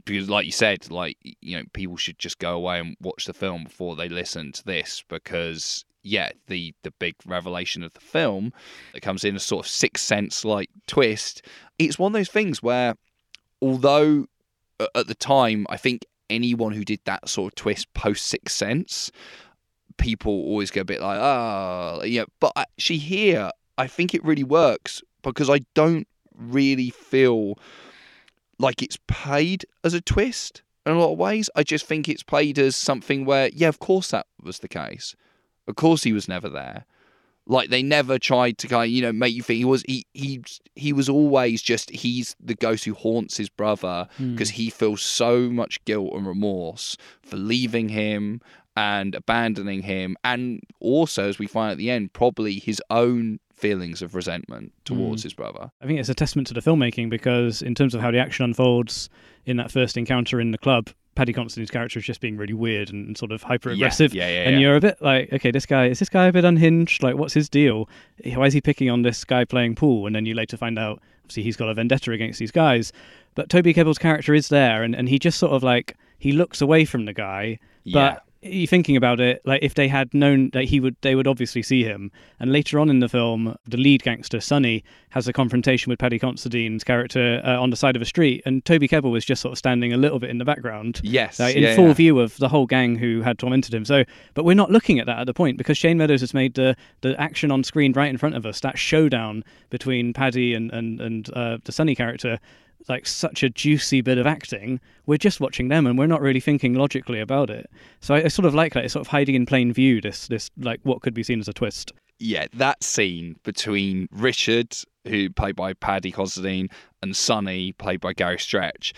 Because 0.04 0.28
like 0.28 0.46
you 0.46 0.52
said 0.52 0.90
like 0.90 1.16
you 1.22 1.56
know 1.56 1.64
people 1.72 1.96
should 1.96 2.18
just 2.18 2.38
go 2.38 2.54
away 2.54 2.78
and 2.78 2.96
watch 3.00 3.24
the 3.24 3.34
film 3.34 3.64
before 3.64 3.96
they 3.96 4.08
listen 4.08 4.52
to 4.52 4.64
this 4.64 5.02
because 5.08 5.84
yeah 6.02 6.30
the 6.46 6.72
the 6.82 6.92
big 6.92 7.14
revelation 7.26 7.82
of 7.82 7.92
the 7.94 8.00
film 8.00 8.52
that 8.92 9.00
comes 9.00 9.24
in 9.24 9.34
a 9.34 9.40
sort 9.40 9.66
of 9.66 9.70
sixth 9.70 10.04
sense 10.04 10.44
like 10.44 10.70
twist. 10.86 11.42
It's 11.78 11.98
one 11.98 12.10
of 12.10 12.14
those 12.14 12.28
things 12.28 12.62
where 12.62 12.94
although 13.60 14.26
at 14.94 15.08
the 15.08 15.14
time 15.14 15.66
i 15.68 15.76
think 15.76 16.06
anyone 16.30 16.72
who 16.72 16.84
did 16.84 17.00
that 17.04 17.28
sort 17.28 17.52
of 17.52 17.54
twist 17.56 17.92
post 17.94 18.26
sixth 18.26 18.56
sense 18.56 19.10
people 19.96 20.32
always 20.32 20.70
go 20.70 20.82
a 20.82 20.84
bit 20.84 21.00
like 21.00 21.18
ah 21.20 22.02
yeah 22.02 22.24
but 22.40 22.52
actually 22.56 22.98
here 22.98 23.50
i 23.76 23.86
think 23.86 24.14
it 24.14 24.24
really 24.24 24.44
works 24.44 25.02
because 25.22 25.50
i 25.50 25.60
don't 25.74 26.06
really 26.36 26.90
feel 26.90 27.58
like 28.58 28.82
it's 28.82 28.98
played 29.08 29.64
as 29.84 29.94
a 29.94 30.00
twist 30.00 30.62
in 30.86 30.92
a 30.92 30.98
lot 30.98 31.12
of 31.12 31.18
ways. 31.18 31.50
I 31.54 31.62
just 31.62 31.86
think 31.86 32.08
it's 32.08 32.22
played 32.22 32.58
as 32.58 32.76
something 32.76 33.24
where, 33.24 33.50
yeah, 33.52 33.68
of 33.68 33.78
course 33.78 34.10
that 34.10 34.26
was 34.42 34.60
the 34.60 34.68
case. 34.68 35.14
Of 35.66 35.76
course 35.76 36.02
he 36.02 36.12
was 36.12 36.28
never 36.28 36.48
there. 36.48 36.86
Like 37.50 37.70
they 37.70 37.82
never 37.82 38.18
tried 38.18 38.58
to 38.58 38.68
kind 38.68 38.84
of, 38.84 38.90
you 38.90 39.02
know, 39.02 39.12
make 39.12 39.34
you 39.34 39.42
think 39.42 39.56
he 39.56 39.64
was 39.64 39.82
he 39.88 40.06
he 40.12 40.42
he 40.76 40.92
was 40.92 41.08
always 41.08 41.62
just 41.62 41.90
he's 41.90 42.36
the 42.38 42.54
ghost 42.54 42.84
who 42.84 42.94
haunts 42.94 43.38
his 43.38 43.48
brother 43.48 44.06
hmm. 44.18 44.32
because 44.32 44.50
he 44.50 44.68
feels 44.68 45.02
so 45.02 45.48
much 45.48 45.82
guilt 45.86 46.12
and 46.14 46.26
remorse 46.26 46.96
for 47.22 47.36
leaving 47.36 47.88
him 47.88 48.42
and 48.76 49.14
abandoning 49.14 49.82
him. 49.82 50.16
And 50.22 50.62
also 50.78 51.28
as 51.28 51.38
we 51.38 51.46
find 51.46 51.72
at 51.72 51.78
the 51.78 51.90
end 51.90 52.12
probably 52.12 52.58
his 52.58 52.82
own 52.90 53.40
feelings 53.58 54.02
of 54.02 54.14
resentment 54.14 54.72
towards 54.84 55.22
mm. 55.22 55.24
his 55.24 55.34
brother. 55.34 55.70
I 55.82 55.86
think 55.86 55.98
it's 55.98 56.08
a 56.08 56.14
testament 56.14 56.48
to 56.48 56.54
the 56.54 56.60
filmmaking 56.60 57.10
because, 57.10 57.60
in 57.62 57.74
terms 57.74 57.94
of 57.94 58.00
how 58.00 58.10
the 58.10 58.18
action 58.18 58.44
unfolds 58.44 59.10
in 59.46 59.56
that 59.56 59.70
first 59.70 59.96
encounter 59.96 60.40
in 60.40 60.52
the 60.52 60.58
club, 60.58 60.90
Paddy 61.14 61.32
Considine's 61.32 61.70
character 61.70 61.98
is 61.98 62.04
just 62.04 62.20
being 62.20 62.36
really 62.36 62.52
weird 62.52 62.90
and 62.90 63.18
sort 63.18 63.32
of 63.32 63.42
hyper 63.42 63.70
aggressive. 63.70 64.14
Yeah, 64.14 64.28
yeah, 64.28 64.42
yeah, 64.42 64.48
and 64.48 64.60
you're 64.60 64.76
a 64.76 64.80
bit 64.80 65.02
like, 65.02 65.32
okay, 65.32 65.50
this 65.50 65.66
guy 65.66 65.86
is 65.86 65.98
this 65.98 66.08
guy 66.08 66.26
a 66.26 66.32
bit 66.32 66.44
unhinged? 66.44 67.02
Like, 67.02 67.16
what's 67.16 67.34
his 67.34 67.48
deal? 67.48 67.88
Why 68.24 68.46
is 68.46 68.52
he 68.52 68.60
picking 68.60 68.88
on 68.88 69.02
this 69.02 69.24
guy 69.24 69.44
playing 69.44 69.74
pool? 69.74 70.06
And 70.06 70.14
then 70.14 70.26
you 70.26 70.34
later 70.34 70.56
find 70.56 70.78
out, 70.78 71.02
obviously, 71.24 71.42
he's 71.42 71.56
got 71.56 71.68
a 71.68 71.74
vendetta 71.74 72.12
against 72.12 72.38
these 72.38 72.52
guys. 72.52 72.92
But 73.34 73.50
Toby 73.50 73.74
Kebbell's 73.74 73.98
character 73.98 74.32
is 74.32 74.48
there, 74.48 74.84
and, 74.84 74.94
and 74.94 75.08
he 75.08 75.18
just 75.18 75.38
sort 75.38 75.52
of 75.52 75.64
like 75.64 75.96
he 76.18 76.30
looks 76.30 76.60
away 76.60 76.84
from 76.84 77.04
the 77.04 77.12
guy, 77.12 77.58
Yeah. 77.82 78.14
but 78.14 78.24
you 78.42 78.66
thinking 78.66 78.96
about 78.96 79.20
it, 79.20 79.42
like 79.44 79.62
if 79.62 79.74
they 79.74 79.88
had 79.88 80.12
known 80.14 80.50
that 80.50 80.64
he 80.64 80.78
would, 80.80 80.96
they 81.00 81.14
would 81.14 81.26
obviously 81.26 81.62
see 81.62 81.82
him. 81.82 82.10
And 82.38 82.52
later 82.52 82.78
on 82.78 82.88
in 82.88 83.00
the 83.00 83.08
film, 83.08 83.56
the 83.66 83.76
lead 83.76 84.02
gangster 84.02 84.40
Sonny 84.40 84.84
has 85.10 85.26
a 85.26 85.32
confrontation 85.32 85.90
with 85.90 85.98
Paddy 85.98 86.18
Considine's 86.18 86.84
character 86.84 87.42
uh, 87.44 87.60
on 87.60 87.70
the 87.70 87.76
side 87.76 87.96
of 87.96 88.02
a 88.02 88.04
street, 88.04 88.42
and 88.46 88.64
Toby 88.64 88.86
Kebbell 88.86 89.10
was 89.10 89.24
just 89.24 89.42
sort 89.42 89.52
of 89.52 89.58
standing 89.58 89.92
a 89.92 89.96
little 89.96 90.18
bit 90.18 90.30
in 90.30 90.38
the 90.38 90.44
background. 90.44 91.00
Yes, 91.02 91.40
like, 91.40 91.56
in 91.56 91.62
yeah, 91.62 91.74
full 91.74 91.88
yeah. 91.88 91.94
view 91.94 92.20
of 92.20 92.36
the 92.36 92.48
whole 92.48 92.66
gang 92.66 92.96
who 92.96 93.22
had 93.22 93.38
tormented 93.38 93.74
him. 93.74 93.84
So, 93.84 94.04
but 94.34 94.44
we're 94.44 94.54
not 94.54 94.70
looking 94.70 94.98
at 94.98 95.06
that 95.06 95.18
at 95.18 95.26
the 95.26 95.34
point 95.34 95.58
because 95.58 95.76
Shane 95.76 95.98
Meadows 95.98 96.20
has 96.20 96.32
made 96.32 96.54
the 96.54 96.76
the 97.00 97.20
action 97.20 97.50
on 97.50 97.64
screen 97.64 97.92
right 97.92 98.10
in 98.10 98.18
front 98.18 98.36
of 98.36 98.46
us. 98.46 98.60
That 98.60 98.78
showdown 98.78 99.44
between 99.70 100.12
Paddy 100.12 100.54
and 100.54 100.70
and 100.70 101.00
and 101.00 101.30
uh, 101.34 101.58
the 101.64 101.72
Sonny 101.72 101.94
character 101.94 102.38
like 102.88 103.06
such 103.06 103.42
a 103.42 103.50
juicy 103.50 104.00
bit 104.00 104.18
of 104.18 104.26
acting. 104.26 104.80
We're 105.06 105.18
just 105.18 105.40
watching 105.40 105.68
them, 105.68 105.86
and 105.86 105.98
we're 105.98 106.06
not 106.06 106.20
really 106.20 106.40
thinking 106.40 106.74
logically 106.74 107.20
about 107.20 107.50
it. 107.50 107.70
So 108.00 108.14
I, 108.14 108.24
I 108.24 108.28
sort 108.28 108.46
of 108.46 108.54
like 108.54 108.74
that. 108.74 108.84
It's 108.84 108.92
sort 108.92 109.06
of 109.06 109.08
hiding 109.08 109.34
in 109.34 109.46
plain 109.46 109.72
view. 109.72 110.00
This 110.00 110.28
this 110.28 110.50
like 110.58 110.80
what 110.84 111.02
could 111.02 111.14
be 111.14 111.22
seen 111.22 111.40
as 111.40 111.48
a 111.48 111.52
twist. 111.52 111.92
yeah, 112.18 112.46
that 112.54 112.82
scene 112.82 113.36
between 113.44 114.08
Richard, 114.12 114.76
who 115.06 115.30
played 115.30 115.56
by 115.56 115.72
Paddy 115.74 116.10
Considine, 116.10 116.68
and 117.02 117.16
Sonny, 117.16 117.72
played 117.72 118.00
by 118.00 118.12
Gary 118.12 118.38
Stretch, 118.38 118.92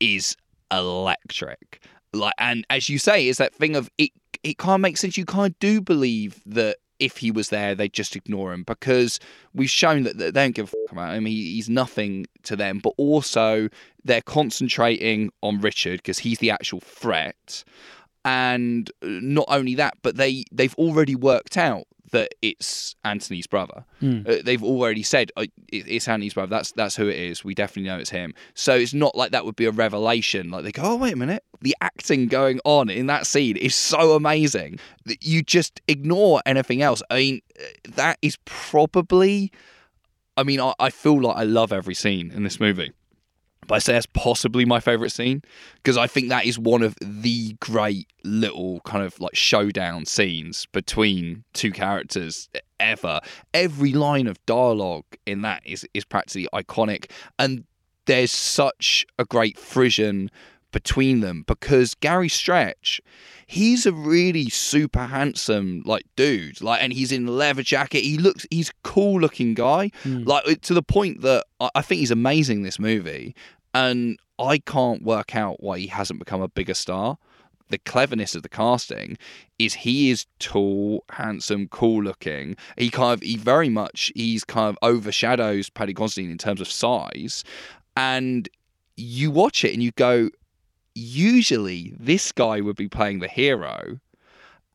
is 0.00 0.36
electric. 0.70 1.82
Like, 2.12 2.34
and 2.38 2.64
as 2.70 2.88
you 2.88 2.98
say, 2.98 3.28
it's 3.28 3.38
that 3.38 3.54
thing 3.54 3.76
of 3.76 3.88
it. 3.98 4.10
It 4.42 4.58
of 4.74 4.80
makes 4.80 5.00
sense. 5.00 5.16
You 5.16 5.24
of 5.46 5.58
do 5.58 5.80
believe 5.80 6.42
that 6.44 6.76
if 6.98 7.18
he 7.18 7.30
was 7.30 7.48
there, 7.48 7.74
they'd 7.74 7.92
just 7.92 8.16
ignore 8.16 8.52
him 8.52 8.62
because 8.62 9.20
we've 9.52 9.70
shown 9.70 10.04
that 10.04 10.18
they 10.18 10.30
don't 10.30 10.54
give 10.54 10.66
a 10.66 10.68
fuck 10.68 10.92
about 10.92 11.14
him. 11.14 11.26
He, 11.26 11.54
he's 11.54 11.68
nothing 11.68 12.26
to 12.44 12.56
them. 12.56 12.80
But 12.82 12.94
also, 12.96 13.68
they're 14.04 14.22
concentrating 14.22 15.30
on 15.42 15.60
Richard 15.60 15.98
because 15.98 16.20
he's 16.20 16.38
the 16.38 16.50
actual 16.50 16.80
threat. 16.80 17.64
And 18.24 18.90
uh, 19.02 19.06
not 19.08 19.46
only 19.48 19.74
that, 19.74 19.98
but 20.02 20.16
they 20.16 20.44
they've 20.50 20.74
already 20.76 21.14
worked 21.14 21.56
out 21.56 21.84
that 22.12 22.34
it's 22.42 22.94
Anthony's 23.04 23.46
brother. 23.46 23.84
Uh, 24.28 24.36
they've 24.44 24.62
already 24.62 25.02
said 25.02 25.30
uh, 25.36 25.42
it- 25.72 25.88
it's 25.88 26.06
Anthony's 26.06 26.34
brother. 26.34 26.50
That's 26.50 26.72
that's 26.72 26.96
who 26.96 27.08
it 27.08 27.18
is. 27.18 27.42
We 27.44 27.54
definitely 27.54 27.88
know 27.90 27.98
it's 27.98 28.10
him. 28.10 28.34
So 28.54 28.74
it's 28.74 28.94
not 28.94 29.16
like 29.16 29.30
that 29.32 29.44
would 29.44 29.56
be 29.56 29.64
a 29.66 29.70
revelation. 29.70 30.50
Like 30.50 30.64
they 30.64 30.72
go, 30.72 30.82
oh 30.84 30.96
wait 30.96 31.14
a 31.14 31.16
minute, 31.16 31.42
the 31.62 31.74
acting 31.80 32.26
going 32.28 32.60
on 32.64 32.90
in 32.90 33.06
that 33.06 33.26
scene 33.26 33.56
is 33.56 33.74
so 33.74 34.12
amazing 34.14 34.78
that 35.06 35.24
you 35.24 35.42
just 35.42 35.80
ignore 35.88 36.42
anything 36.46 36.82
else. 36.82 37.02
I 37.10 37.14
mean, 37.16 37.40
that 37.96 38.18
is 38.22 38.36
probably. 38.44 39.50
I 40.36 40.42
mean, 40.42 40.60
I, 40.60 40.74
I 40.80 40.90
feel 40.90 41.20
like 41.22 41.36
I 41.36 41.44
love 41.44 41.72
every 41.72 41.94
scene 41.94 42.32
in 42.32 42.42
this 42.42 42.58
movie. 42.58 42.92
But 43.66 43.76
I 43.76 43.78
say 43.78 43.92
that's 43.92 44.06
possibly 44.06 44.64
my 44.64 44.80
favourite 44.80 45.12
scene 45.12 45.42
because 45.76 45.96
I 45.96 46.06
think 46.06 46.28
that 46.28 46.44
is 46.44 46.58
one 46.58 46.82
of 46.82 46.96
the 47.00 47.56
great 47.60 48.08
little 48.24 48.80
kind 48.80 49.04
of 49.04 49.18
like 49.20 49.34
showdown 49.34 50.06
scenes 50.06 50.66
between 50.66 51.44
two 51.52 51.70
characters 51.70 52.48
ever. 52.80 53.20
Every 53.52 53.92
line 53.92 54.26
of 54.26 54.44
dialogue 54.46 55.04
in 55.26 55.42
that 55.42 55.62
is, 55.64 55.86
is 55.94 56.04
practically 56.04 56.48
iconic, 56.52 57.10
and 57.38 57.64
there's 58.06 58.32
such 58.32 59.06
a 59.18 59.24
great 59.24 59.58
frisson 59.58 60.30
between 60.74 61.20
them 61.20 61.44
because 61.46 61.94
Gary 61.94 62.28
Stretch, 62.28 63.00
he's 63.46 63.86
a 63.86 63.92
really 63.92 64.50
super 64.50 65.06
handsome 65.06 65.82
like 65.86 66.04
dude, 66.16 66.60
like, 66.60 66.82
and 66.82 66.92
he's 66.92 67.12
in 67.12 67.26
leather 67.26 67.62
jacket. 67.62 68.02
He 68.02 68.18
looks, 68.18 68.44
he's 68.50 68.72
cool 68.82 69.20
looking 69.20 69.54
guy, 69.54 69.90
hmm. 70.02 70.24
like 70.24 70.60
to 70.62 70.74
the 70.74 70.82
point 70.82 71.22
that 71.22 71.46
I, 71.60 71.70
I 71.76 71.80
think 71.80 72.00
he's 72.00 72.10
amazing 72.10 72.62
this 72.62 72.78
movie, 72.78 73.34
and 73.72 74.18
I 74.38 74.58
can't 74.58 75.02
work 75.02 75.34
out 75.34 75.62
why 75.62 75.78
he 75.78 75.86
hasn't 75.86 76.18
become 76.18 76.42
a 76.42 76.48
bigger 76.48 76.74
star. 76.74 77.16
The 77.70 77.78
cleverness 77.78 78.34
of 78.34 78.42
the 78.42 78.48
casting 78.48 79.16
is 79.58 79.72
he 79.72 80.10
is 80.10 80.26
tall, 80.38 81.04
handsome, 81.10 81.68
cool 81.68 82.02
looking. 82.02 82.56
He 82.76 82.90
kind 82.90 83.14
of 83.14 83.22
he 83.22 83.36
very 83.36 83.68
much 83.68 84.12
he's 84.16 84.42
kind 84.42 84.68
of 84.68 84.76
overshadows 84.82 85.70
Paddy 85.70 85.94
Considine 85.94 86.32
in 86.32 86.38
terms 86.38 86.60
of 86.60 86.68
size, 86.68 87.44
and 87.96 88.48
you 88.96 89.30
watch 89.30 89.64
it 89.64 89.72
and 89.72 89.82
you 89.82 89.92
go, 89.92 90.30
usually 90.94 91.94
this 91.98 92.32
guy 92.32 92.60
would 92.60 92.76
be 92.76 92.88
playing 92.88 93.18
the 93.20 93.28
hero 93.28 93.98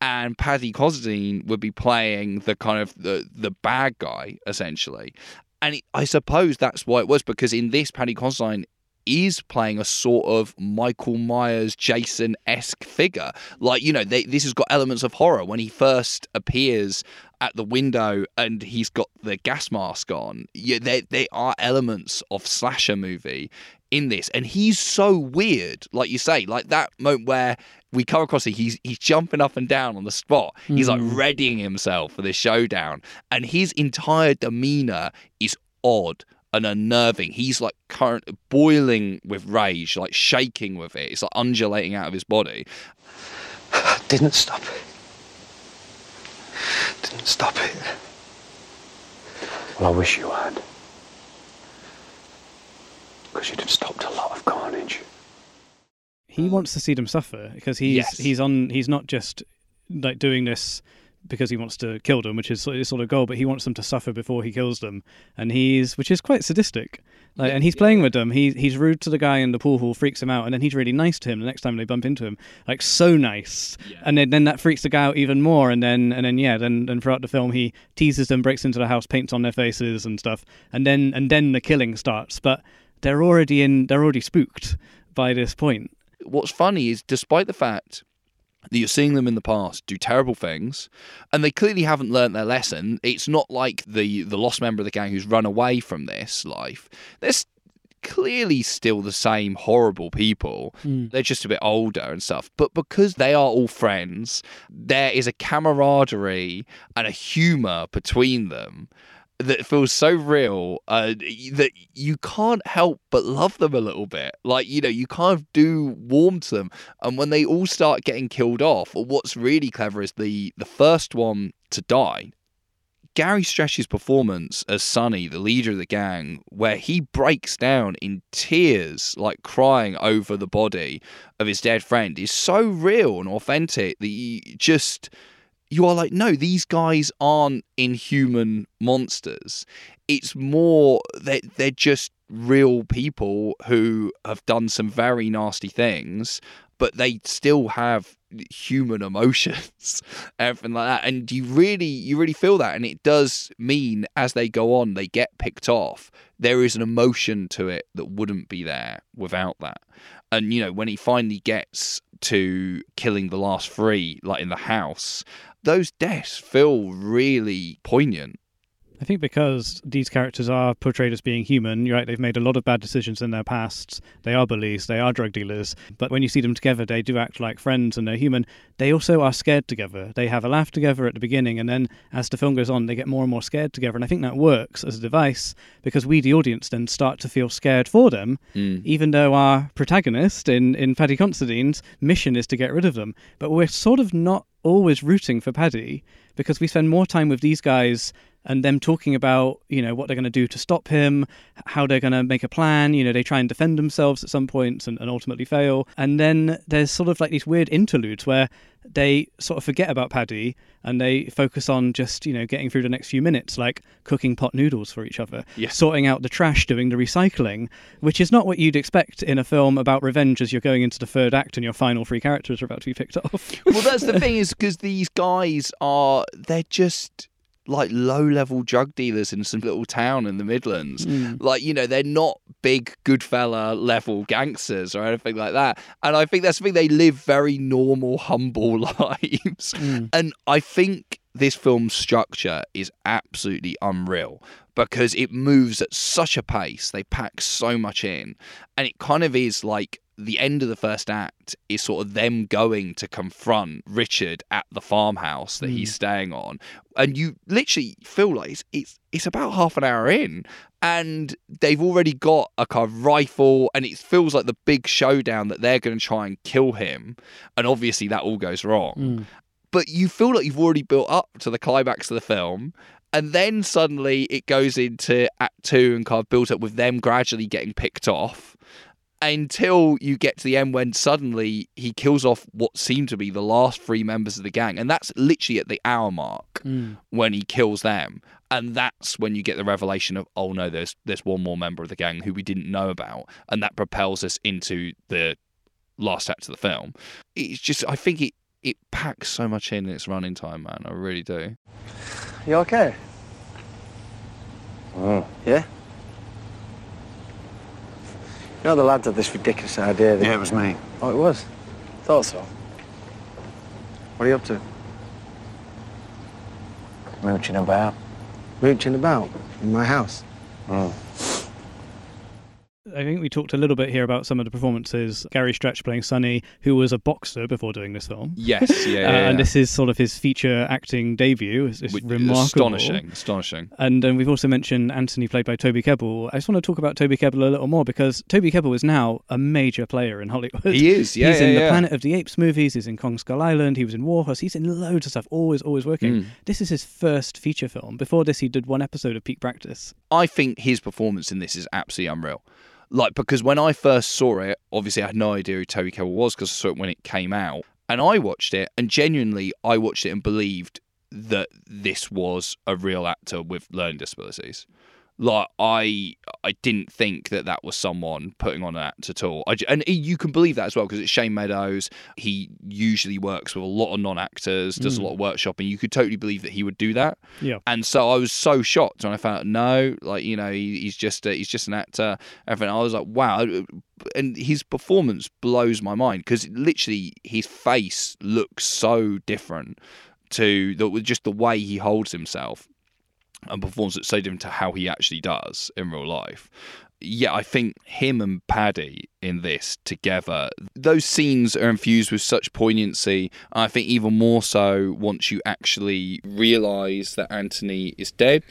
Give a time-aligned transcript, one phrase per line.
[0.00, 5.14] and Paddy Considine would be playing the kind of the the bad guy essentially.
[5.62, 8.64] And I suppose that's why it was because in this Paddy Considine
[9.06, 13.32] is playing a sort of Michael Myers, Jason esque figure.
[13.58, 17.02] Like, you know, they, this has got elements of horror when he first appears
[17.40, 20.46] at the window and he's got the gas mask on.
[20.54, 23.50] Yeah, there, there are elements of slasher movie
[23.90, 24.28] in this.
[24.30, 27.56] And he's so weird, like you say, like that moment where
[27.92, 30.54] we come across it, he's he's jumping up and down on the spot.
[30.66, 31.16] He's like mm.
[31.16, 33.02] readying himself for this showdown.
[33.30, 37.32] And his entire demeanor is odd and unnerving.
[37.32, 41.12] He's like current boiling with rage, like shaking with it.
[41.12, 42.66] It's like undulating out of his body.
[44.08, 44.82] Didn't stop it.
[47.02, 47.74] Didn't stop it.
[49.78, 50.62] Well, I wish you had.
[53.32, 55.00] Because you'd have stopped a lot of carnage.
[56.26, 58.18] He wants to see them suffer because he's Yes.
[58.18, 58.70] he's on.
[58.70, 59.42] He's not just
[59.88, 60.80] like doing this
[61.26, 63.26] because he wants to kill them, which is sort of his sort of goal.
[63.26, 65.02] But he wants them to suffer before he kills them,
[65.36, 67.02] and he's which is quite sadistic.
[67.36, 68.30] Like, and he's playing with them.
[68.32, 70.60] He he's rude to the guy in the pool hall, freaks him out, and then
[70.60, 73.76] he's really nice to him the next time they bump into him, like so nice.
[74.04, 75.70] And then, then that freaks the guy out even more.
[75.70, 78.78] And then and then yeah, then then throughout the film he teases them, breaks into
[78.78, 82.40] the house, paints on their faces and stuff, and then and then the killing starts.
[82.40, 82.62] But
[83.00, 83.86] they're already in.
[83.86, 84.76] They're already spooked
[85.14, 85.90] by this point.
[86.24, 88.04] What's funny is, despite the fact
[88.70, 90.90] that you're seeing them in the past do terrible things,
[91.32, 93.00] and they clearly haven't learnt their lesson.
[93.02, 96.44] It's not like the the lost member of the gang who's run away from this
[96.44, 96.88] life.
[97.20, 97.32] They're
[98.02, 100.74] clearly still the same horrible people.
[100.82, 101.08] Hmm.
[101.08, 102.50] They're just a bit older and stuff.
[102.56, 106.64] But because they are all friends, there is a camaraderie
[106.96, 108.88] and a humour between them
[109.40, 111.14] that feels so real uh,
[111.52, 114.34] that you can't help but love them a little bit.
[114.44, 116.70] Like, you know, you kind of do warm to them.
[117.02, 120.64] And when they all start getting killed off, or what's really clever is the, the
[120.64, 122.30] first one to die.
[123.14, 128.22] Gary Stretch's performance as Sonny, the leader of the gang, where he breaks down in
[128.30, 131.02] tears, like crying over the body
[131.40, 135.10] of his dead friend, is so real and authentic that you just
[135.70, 139.64] you are like, no, these guys aren't inhuman monsters.
[140.08, 146.40] It's more that they're just real people who have done some very nasty things,
[146.78, 148.16] but they still have
[148.50, 150.02] human emotions,
[150.38, 151.06] everything like that.
[151.06, 154.94] And you really, you really feel that, and it does mean as they go on,
[154.94, 156.10] they get picked off.
[156.38, 159.82] There is an emotion to it that wouldn't be there without that.
[160.32, 164.56] And you know, when he finally gets to killing the last three, like in the
[164.56, 165.24] house,
[165.62, 168.38] those deaths feel really poignant.
[169.00, 172.40] I think because these characters are portrayed as being human, you're right, they've made a
[172.40, 174.00] lot of bad decisions in their pasts.
[174.24, 177.16] They are bullies, they are drug dealers, but when you see them together, they do
[177.16, 178.44] act like friends and they're human.
[178.76, 180.12] They also are scared together.
[180.14, 182.86] They have a laugh together at the beginning, and then as the film goes on,
[182.86, 183.96] they get more and more scared together.
[183.96, 187.28] And I think that works as a device because we, the audience, then start to
[187.28, 188.84] feel scared for them, mm.
[188.84, 193.14] even though our protagonist in, in Paddy Considine's mission is to get rid of them.
[193.38, 196.04] But we're sort of not always rooting for Paddy
[196.36, 198.12] because we spend more time with these guys
[198.46, 201.26] and them talking about you know what they're going to do to stop him
[201.66, 204.30] how they're going to make a plan you know they try and defend themselves at
[204.30, 208.26] some points and, and ultimately fail and then there's sort of like these weird interludes
[208.26, 208.48] where
[208.92, 212.80] they sort of forget about paddy and they focus on just you know getting through
[212.80, 215.68] the next few minutes like cooking pot noodles for each other Yeah.
[215.68, 217.68] sorting out the trash doing the recycling
[218.00, 220.98] which is not what you'd expect in a film about revenge as you're going into
[220.98, 223.82] the third act and your final three characters are about to be picked off well,
[223.82, 227.28] that's the thing is because these guys are they're just
[227.70, 231.04] like low level drug dealers in some little town in the Midlands.
[231.04, 231.36] Hmm.
[231.38, 235.78] Like, you know, they're not big Goodfella level gangsters or anything like that.
[236.02, 239.72] And I think that's the thing, they live very normal, humble lives.
[239.76, 240.06] Hmm.
[240.12, 244.42] And I think this film's structure is absolutely unreal
[244.74, 246.90] because it moves at such a pace.
[246.90, 248.34] They pack so much in.
[248.76, 252.14] And it kind of is like the end of the first act is sort of
[252.14, 255.94] them going to confront Richard at the farmhouse that he's hmm.
[255.94, 256.58] staying on,
[256.96, 260.44] and you literally feel like it's, it's it's about half an hour in,
[260.82, 265.48] and they've already got a kind of rifle, and it feels like the big showdown
[265.48, 267.16] that they're going to try and kill him,
[267.56, 268.92] and obviously that all goes wrong.
[268.94, 269.22] Hmm.
[269.72, 272.74] But you feel like you've already built up to the climax of the film.
[273.12, 277.00] And then suddenly it goes into act two and kind of built up with them
[277.00, 278.49] gradually getting picked off
[279.22, 283.30] until you get to the end when suddenly he kills off what seem to be
[283.30, 286.96] the last three members of the gang and that's literally at the hour mark mm.
[287.10, 288.22] when he kills them.
[288.52, 291.82] And that's when you get the revelation of oh no there's there's one more member
[291.82, 293.26] of the gang who we didn't know about.
[293.48, 295.36] And that propels us into the
[295.98, 296.94] last act of the film.
[297.36, 300.82] It's just i think it it packs so much in its running time man.
[300.84, 301.56] I really do.
[302.46, 302.94] You okay?
[304.96, 305.26] Oh.
[305.46, 305.64] Yeah?
[308.60, 310.16] You know the lads had this ridiculous idea.
[310.16, 310.24] That...
[310.26, 310.76] Yeah, it was me.
[311.00, 311.46] Oh, it was?
[312.04, 312.44] Thought so.
[314.16, 314.60] What are you up to?
[317.22, 317.94] Mooching about.
[318.60, 319.30] Mooching about
[319.62, 320.22] in my house.
[320.66, 320.88] Hmm.
[322.96, 325.26] I think we talked a little bit here about some of the performances.
[325.32, 328.32] Gary Stretch playing Sonny, who was a boxer before doing this film.
[328.36, 331.66] yes yeah, Uh, and this is sort of his feature acting debut.
[331.66, 332.40] It's, it's Which- remarkable.
[332.42, 336.30] astonishing astonishing And then we've also mentioned Anthony, played by Toby Kebbell.
[336.32, 338.82] I just want to talk about Toby Kebbell a little more because Toby Kebbell is
[338.82, 340.62] now a major player in Hollywood.
[340.74, 341.68] He is, yeah, He's yeah, in the yeah.
[341.68, 342.72] Planet of the Apes movies.
[342.72, 343.76] He's in Kong Skull Island.
[343.76, 344.38] He was in Warhorse.
[344.40, 345.26] He's in loads of stuff.
[345.30, 346.14] Always, always working.
[346.22, 346.26] Mm.
[346.46, 347.98] This is his first feature film.
[347.98, 349.92] Before this, he did one episode of Peak Practice.
[350.10, 352.42] I think his performance in this is absolutely unreal.
[352.90, 356.12] Like because when I first saw it, obviously I had no idea who Toby Kebbell
[356.12, 359.52] was because I saw it when it came out, and I watched it, and genuinely
[359.62, 360.80] I watched it and believed
[361.12, 364.66] that this was a real actor with learning disabilities.
[365.20, 369.44] Like I, I didn't think that that was someone putting on an act at all.
[369.46, 371.90] I, and you can believe that as well because it's Shane Meadows.
[372.16, 375.04] He usually works with a lot of non-actors, does a mm.
[375.04, 375.68] lot of workshopping.
[375.68, 377.18] You could totally believe that he would do that.
[377.42, 377.58] Yeah.
[377.66, 380.80] And so I was so shocked when I found out no, like you know, he,
[380.80, 382.16] he's just he's just an actor.
[382.48, 382.74] Everything.
[382.74, 383.46] I was like, wow.
[384.14, 389.80] And his performance blows my mind because literally his face looks so different
[390.30, 392.66] to the, just the way he holds himself
[393.48, 396.50] and performs it so different to how he actually does in real life.
[397.02, 402.52] Yeah, I think him and Paddy in this together, those scenes are infused with such
[402.52, 403.30] poignancy.
[403.52, 408.44] I think even more so once you actually realise that Anthony is dead.